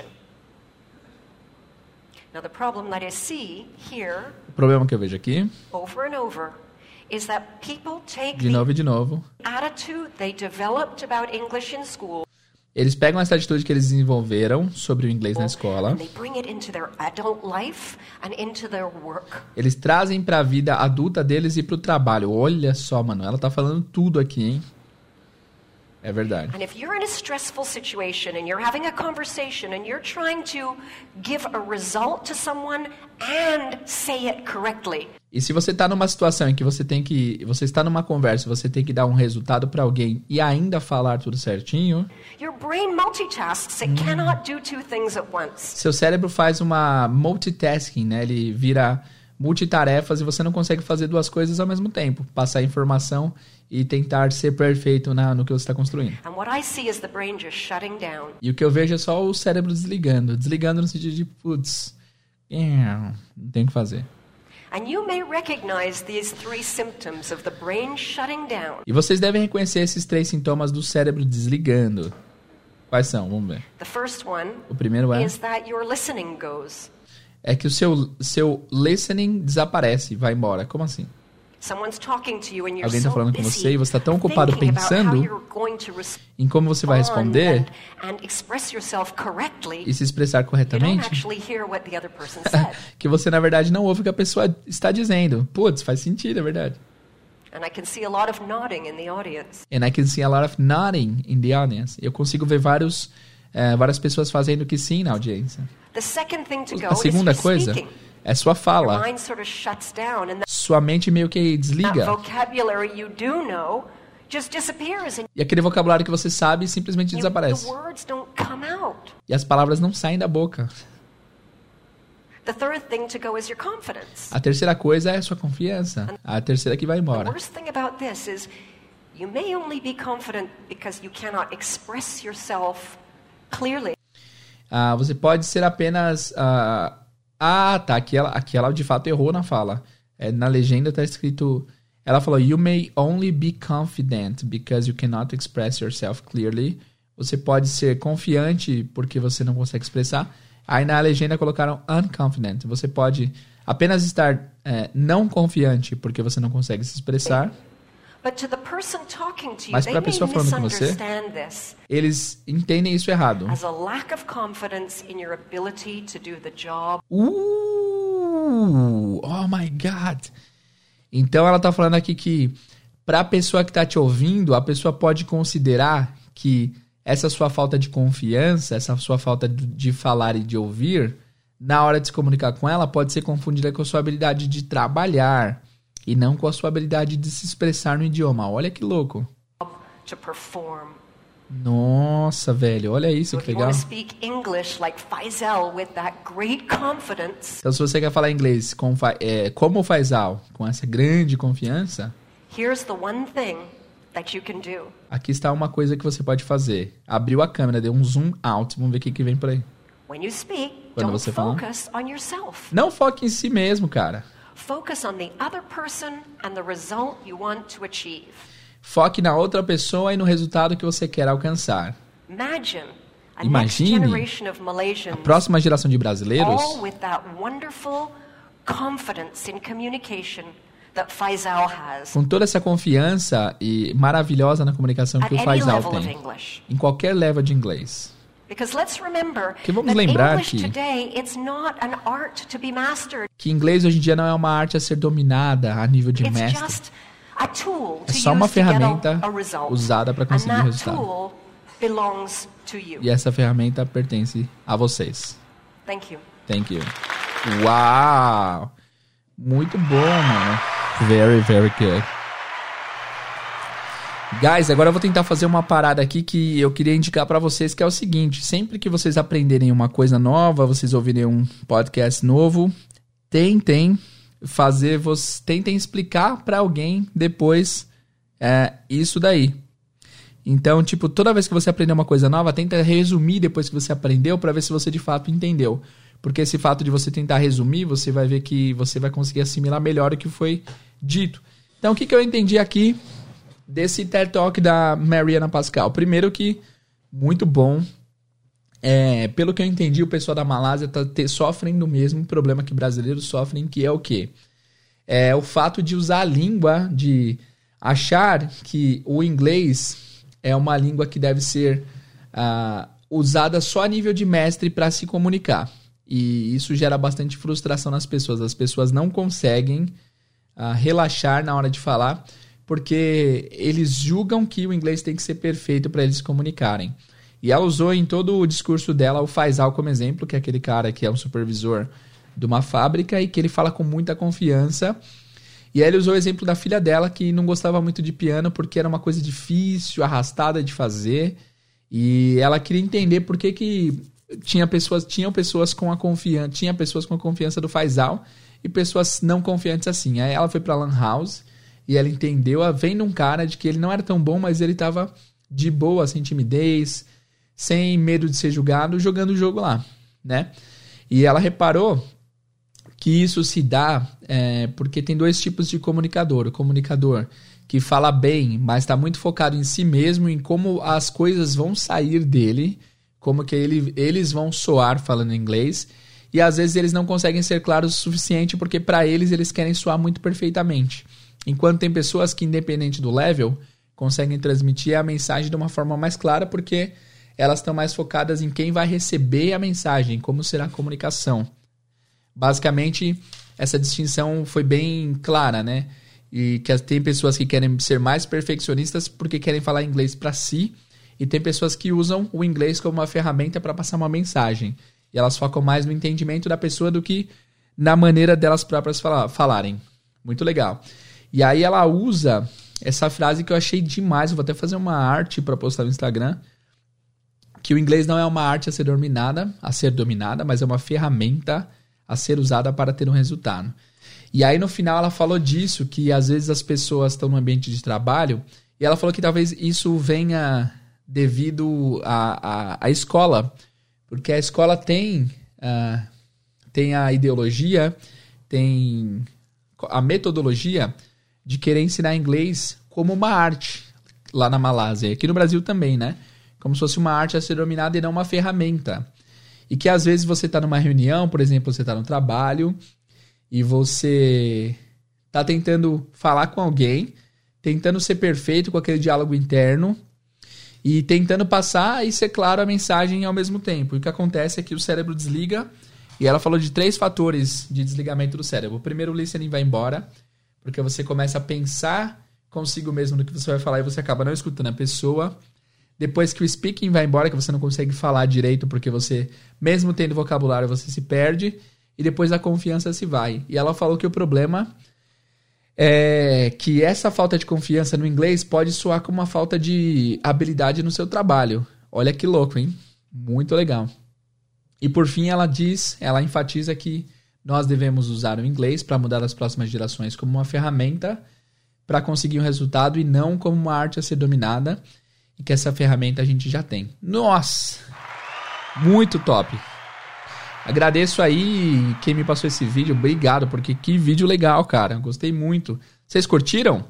[2.34, 6.20] Now, the problem that I see here O problema que eu vejo aqui, over and
[6.20, 6.52] over
[7.10, 11.84] is that people take de novo e de novo, attitude they developed about English in
[11.84, 12.28] school
[12.78, 15.98] eles pegam essa atitude que eles desenvolveram sobre o inglês na escola,
[19.56, 22.32] eles trazem para a vida adulta deles e para o trabalho.
[22.32, 24.64] Olha só, mano, ela tá falando tudo aqui, hein?
[26.08, 26.56] É verdade.
[26.56, 30.42] And if you're in a stressful situation and you're having a conversation and you're trying
[30.54, 30.78] to
[31.22, 32.88] give a result to someone
[33.20, 37.44] and say it correctly, E se você está numa situação em que você tem que.
[37.46, 41.18] Você está numa conversa, você tem que dar um resultado para alguém e ainda falar
[41.18, 43.82] tudo certinho, your brain multitasks.
[43.82, 45.60] It cannot do two things at once.
[45.60, 48.24] seu cérebro faz uma multitasking, né?
[48.24, 49.04] Ele vira
[49.40, 52.26] multitarefas e você não consegue fazer duas coisas ao mesmo tempo.
[52.34, 53.34] Passar informação
[53.70, 56.18] e tentar ser perfeito na, no que você está construindo.
[58.42, 60.38] E o que eu vejo é só o cérebro desligando.
[60.38, 61.96] Desligando no sentido de, putz,
[62.50, 62.78] é,
[63.36, 64.06] não tem o que fazer.
[64.72, 68.82] And you may recognize these three symptoms of the brain shutting down.
[68.86, 72.12] E vocês devem reconhecer esses três sintomas do cérebro desligando.
[72.90, 73.30] Quais são?
[73.30, 73.64] Vamos ver.
[73.80, 75.26] The first one O primeiro é,
[77.44, 80.66] é que o seu, seu listening desaparece, vai embora.
[80.66, 81.08] Como assim?
[82.84, 85.44] Alguém tá so falando com você e você tá tão ocupado pensando
[86.38, 87.66] Em como você vai responder
[89.86, 91.10] e se expressar corretamente,
[93.00, 95.48] que você na verdade não ouve o que a pessoa está dizendo.
[95.52, 96.76] Putz, faz sentido, é verdade.
[97.58, 99.66] and I can see a lot of nodding in the audience.
[99.72, 101.98] And I can see a lot of nodding in the audience.
[102.02, 103.10] Eu consigo ver vários,
[103.58, 105.68] eh, várias pessoas fazendo que sim na audiência.
[105.96, 107.74] A segunda coisa
[108.24, 109.04] é sua fala.
[110.48, 112.06] Sua mente meio que desliga.
[115.36, 117.66] E aquele vocabulário que você sabe simplesmente desaparece.
[119.28, 120.70] E as palavras não saem da boca.
[124.32, 126.20] A terceira coisa é a sua confiança.
[126.24, 127.34] A terceira que vai embora.
[129.20, 133.00] you may only be confident because you cannot express yourself
[133.50, 133.96] clearly.
[134.70, 136.34] Ah, você pode ser apenas.
[136.36, 136.98] ah,
[137.40, 137.96] ah, tá.
[137.96, 139.84] Aqui ela, aqui ela de fato errou na fala.
[140.18, 141.68] É, na legenda tá escrito.
[142.06, 146.80] Ela falou: You may only be confident because you cannot express yourself clearly
[147.18, 150.34] você pode ser confiante porque você não consegue expressar.
[150.68, 152.64] Aí na legenda colocaram unconfident.
[152.66, 153.34] Você pode
[153.66, 157.52] apenas estar é, não confiante porque você não consegue se expressar.
[159.72, 160.86] Mas para a pessoa falando com você,
[161.90, 163.46] eles entendem isso errado.
[167.10, 170.28] Uh, oh my God!
[171.12, 172.54] Então ela está falando aqui que
[173.06, 176.74] para a pessoa que está te ouvindo, a pessoa pode considerar que
[177.06, 181.16] essa sua falta de confiança, essa sua falta de falar e de ouvir,
[181.58, 184.64] na hora de se comunicar com ela, pode ser confundida com a sua habilidade de
[184.64, 185.64] trabalhar
[186.08, 188.50] e não com a sua habilidade de se expressar no idioma.
[188.50, 189.28] Olha que louco.
[191.50, 193.70] Nossa, velho, olha isso que legal.
[197.60, 202.14] Então, se você quer falar inglês com, é, como Faisal, com essa grande confiança.
[205.12, 207.00] Aqui está uma coisa que você pode fazer.
[207.06, 208.76] Abriu a câmera, deu um zoom out.
[208.78, 209.64] Vamos ver o que, que vem por aí.
[210.96, 211.56] Quando você fala,
[211.94, 212.74] on yourself.
[212.74, 214.24] Não foque em si mesmo, cara.
[214.58, 218.28] Focus on the other person and the result you want to achieve.
[218.82, 221.96] Foque na outra pessoa e no resultado que você quer alcançar.
[222.30, 222.90] Imagine
[223.44, 224.50] Imagine
[225.12, 228.12] a próxima geração de brasileiros all with that wonderful
[228.66, 230.46] confidence in communication
[232.12, 236.18] com toda essa confiança e maravilhosa na comunicação que o Faisal tem.
[236.68, 238.17] Em qualquer level de inglês.
[238.48, 240.58] Porque vamos lembrar que,
[243.38, 246.24] que inglês hoje em dia não é uma arte a ser dominada a nível de
[246.30, 246.92] mestre.
[248.08, 249.20] É só uma ferramenta
[249.70, 251.32] usada para conseguir o resultado.
[253.02, 255.38] E essa ferramenta pertence a vocês.
[255.86, 256.20] Thank you.
[256.48, 256.82] Thank you.
[257.64, 258.72] Uau!
[259.38, 260.60] Muito bom, mano.
[261.08, 262.04] Very, very good.
[264.34, 267.74] Guys, agora eu vou tentar fazer uma parada aqui que eu queria indicar para vocês,
[267.74, 272.26] que é o seguinte: sempre que vocês aprenderem uma coisa nova, vocês ouvirem um podcast
[272.26, 272.72] novo,
[273.30, 273.98] tentem
[274.44, 277.88] fazer, vocês tentem explicar para alguém depois
[278.40, 279.56] é, isso daí.
[280.46, 283.94] Então, tipo, toda vez que você aprender uma coisa nova, tenta resumir depois que você
[283.94, 285.82] aprendeu para ver se você de fato entendeu.
[286.22, 289.80] Porque esse fato de você tentar resumir, você vai ver que você vai conseguir assimilar
[289.80, 290.64] melhor o que foi
[291.02, 291.42] dito.
[291.80, 292.96] Então, o que, que eu entendi aqui
[293.68, 295.92] desse TED Talk da Mariana Pascal?
[295.92, 296.62] Primeiro que,
[297.12, 297.84] muito bom.
[298.82, 302.64] É, pelo que eu entendi, o pessoal da Malásia tá te, sofrem do mesmo problema
[302.64, 304.30] que brasileiros sofrem, que é o quê?
[305.06, 307.40] É o fato de usar a língua, de
[307.82, 311.84] achar que o inglês é uma língua que deve ser
[312.34, 315.72] uh, usada só a nível de mestre para se comunicar.
[316.06, 318.40] E isso gera bastante frustração nas pessoas.
[318.42, 319.84] As pessoas não conseguem
[320.56, 322.24] uh, relaxar na hora de falar,
[322.68, 326.94] porque eles julgam que o inglês tem que ser perfeito para eles se comunicarem.
[327.42, 330.60] E ela usou em todo o discurso dela o Faisal como exemplo, que é aquele
[330.60, 331.88] cara que é um supervisor
[332.36, 334.96] de uma fábrica e que ele fala com muita confiança.
[335.74, 338.52] E aí ele usou o exemplo da filha dela, que não gostava muito de piano
[338.52, 341.38] porque era uma coisa difícil, arrastada de fazer.
[341.90, 344.04] E ela queria entender por que, que
[344.44, 348.26] tinha pessoas, tinham pessoas com a confiança, tinha pessoas com a confiança do Faisal
[348.62, 350.20] e pessoas não confiantes assim.
[350.20, 351.47] Aí ela foi para Lan House
[351.88, 354.76] e ela entendeu, vendo um cara de que ele não era tão bom, mas ele
[354.76, 355.14] tava
[355.50, 357.06] de boa, sem timidez,
[357.56, 359.84] sem medo de ser julgado, jogando o jogo lá,
[360.24, 360.52] né?
[361.10, 362.06] E ela reparou
[362.98, 366.48] que isso se dá é, porque tem dois tipos de comunicador.
[366.48, 367.28] O comunicador
[367.68, 371.76] que fala bem, mas está muito focado em si mesmo, em como as coisas vão
[371.76, 372.80] sair dele,
[373.20, 375.88] como que ele, eles vão soar falando inglês
[376.34, 379.74] e às vezes eles não conseguem ser claros o suficiente porque para eles eles querem
[379.74, 381.06] soar muito perfeitamente.
[381.48, 383.58] Enquanto tem pessoas que independente do level
[383.96, 386.92] conseguem transmitir a mensagem de uma forma mais clara porque
[387.38, 391.48] elas estão mais focadas em quem vai receber a mensagem, como será a comunicação.
[392.36, 393.18] Basicamente,
[393.58, 395.88] essa distinção foi bem clara, né?
[396.30, 400.76] E que tem pessoas que querem ser mais perfeccionistas porque querem falar inglês para si
[401.18, 404.76] e tem pessoas que usam o inglês como uma ferramenta para passar uma mensagem.
[405.14, 407.30] E elas focam mais no entendimento da pessoa do que
[407.78, 409.82] na maneira delas próprias falar, falarem.
[410.26, 410.84] Muito legal.
[411.32, 412.50] E aí ela usa
[412.82, 414.32] essa frase que eu achei demais.
[414.32, 416.38] Eu vou até fazer uma arte para postar no Instagram.
[417.62, 420.66] Que o inglês não é uma arte a ser dominada, a ser dominada, mas é
[420.66, 421.68] uma ferramenta
[422.08, 423.74] a ser usada para ter um resultado.
[424.34, 427.72] E aí no final ela falou disso, que às vezes as pessoas estão no ambiente
[427.72, 428.42] de trabalho,
[428.80, 430.72] e ela falou que talvez isso venha
[431.08, 433.54] devido à, à, escola,
[434.08, 435.24] porque a escola tem,
[435.58, 436.08] uh,
[436.72, 437.96] tem a ideologia,
[438.48, 439.26] tem
[439.90, 440.94] a metodologia
[441.48, 443.86] de querer ensinar inglês como uma arte
[444.34, 445.12] lá na Malásia.
[445.12, 446.16] Aqui no Brasil também, né?
[446.60, 449.08] como se fosse uma arte a ser dominada e não uma ferramenta.
[449.70, 452.76] E que às vezes você está numa reunião, por exemplo, você está no trabalho
[453.50, 454.76] e você
[455.28, 457.14] está tentando falar com alguém,
[457.62, 459.98] tentando ser perfeito com aquele diálogo interno
[460.84, 463.96] e tentando passar e ser claro a mensagem ao mesmo tempo.
[463.96, 465.68] E o que acontece é que o cérebro desliga
[466.20, 468.78] e ela falou de três fatores de desligamento do cérebro.
[468.78, 470.08] O primeiro, o listening vai embora,
[470.68, 474.26] porque você começa a pensar consigo mesmo no que você vai falar e você acaba
[474.26, 475.40] não escutando a pessoa.
[475.98, 479.30] Depois que o speaking vai embora, que você não consegue falar direito porque você,
[479.62, 481.58] mesmo tendo vocabulário, você se perde.
[481.98, 483.46] E depois a confiança se vai.
[483.48, 484.76] E ela falou que o problema
[485.78, 490.84] é que essa falta de confiança no inglês pode soar como uma falta de habilidade
[490.84, 491.66] no seu trabalho.
[491.90, 492.76] Olha que louco, hein?
[493.10, 493.90] Muito legal.
[494.82, 497.08] E por fim, ela diz, ela enfatiza que
[497.48, 501.18] nós devemos usar o inglês para mudar as próximas gerações como uma ferramenta
[501.88, 504.84] para conseguir um resultado e não como uma arte a ser dominada
[505.40, 506.90] e que essa ferramenta a gente já tem.
[507.02, 507.80] Nossa!
[508.76, 509.58] Muito top.
[510.66, 512.94] Agradeço aí quem me passou esse vídeo.
[512.94, 514.96] Obrigado, porque que vídeo legal, cara.
[514.98, 515.80] Gostei muito.
[516.06, 516.84] Vocês curtiram?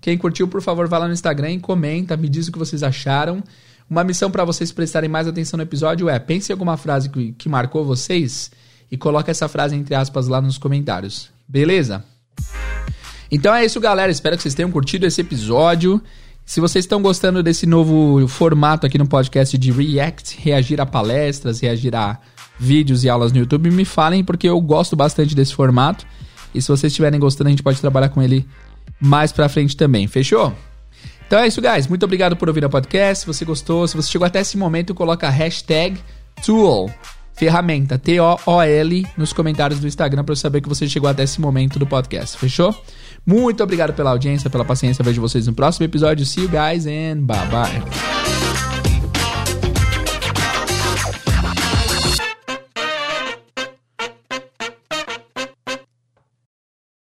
[0.00, 2.84] Quem curtiu, por favor, vá lá no Instagram e comenta, me diz o que vocês
[2.84, 3.42] acharam.
[3.90, 7.32] Uma missão para vocês prestarem mais atenção no episódio é: pense em alguma frase que,
[7.32, 8.52] que marcou vocês
[8.90, 11.30] e coloque essa frase entre aspas lá nos comentários.
[11.46, 12.04] Beleza?
[13.30, 14.10] Então é isso, galera.
[14.10, 16.02] Espero que vocês tenham curtido esse episódio.
[16.44, 21.60] Se vocês estão gostando desse novo formato aqui no podcast de React, reagir a palestras,
[21.60, 22.18] reagir a
[22.58, 26.06] vídeos e aulas no YouTube, me falem, porque eu gosto bastante desse formato.
[26.54, 28.48] E se vocês estiverem gostando, a gente pode trabalhar com ele
[28.98, 30.06] mais pra frente também.
[30.06, 30.54] Fechou?
[31.26, 31.86] Então é isso, guys.
[31.86, 33.20] Muito obrigado por ouvir o podcast.
[33.20, 36.00] Se você gostou, se você chegou até esse momento, coloca hashtag
[36.42, 36.90] Tool,
[37.38, 41.78] ferramenta, T-O-O-L, nos comentários do Instagram para eu saber que você chegou até esse momento
[41.78, 42.36] do podcast.
[42.36, 42.74] Fechou?
[43.24, 45.04] Muito obrigado pela audiência, pela paciência.
[45.04, 46.26] Vejo vocês no próximo episódio.
[46.26, 48.37] See you guys and bye bye.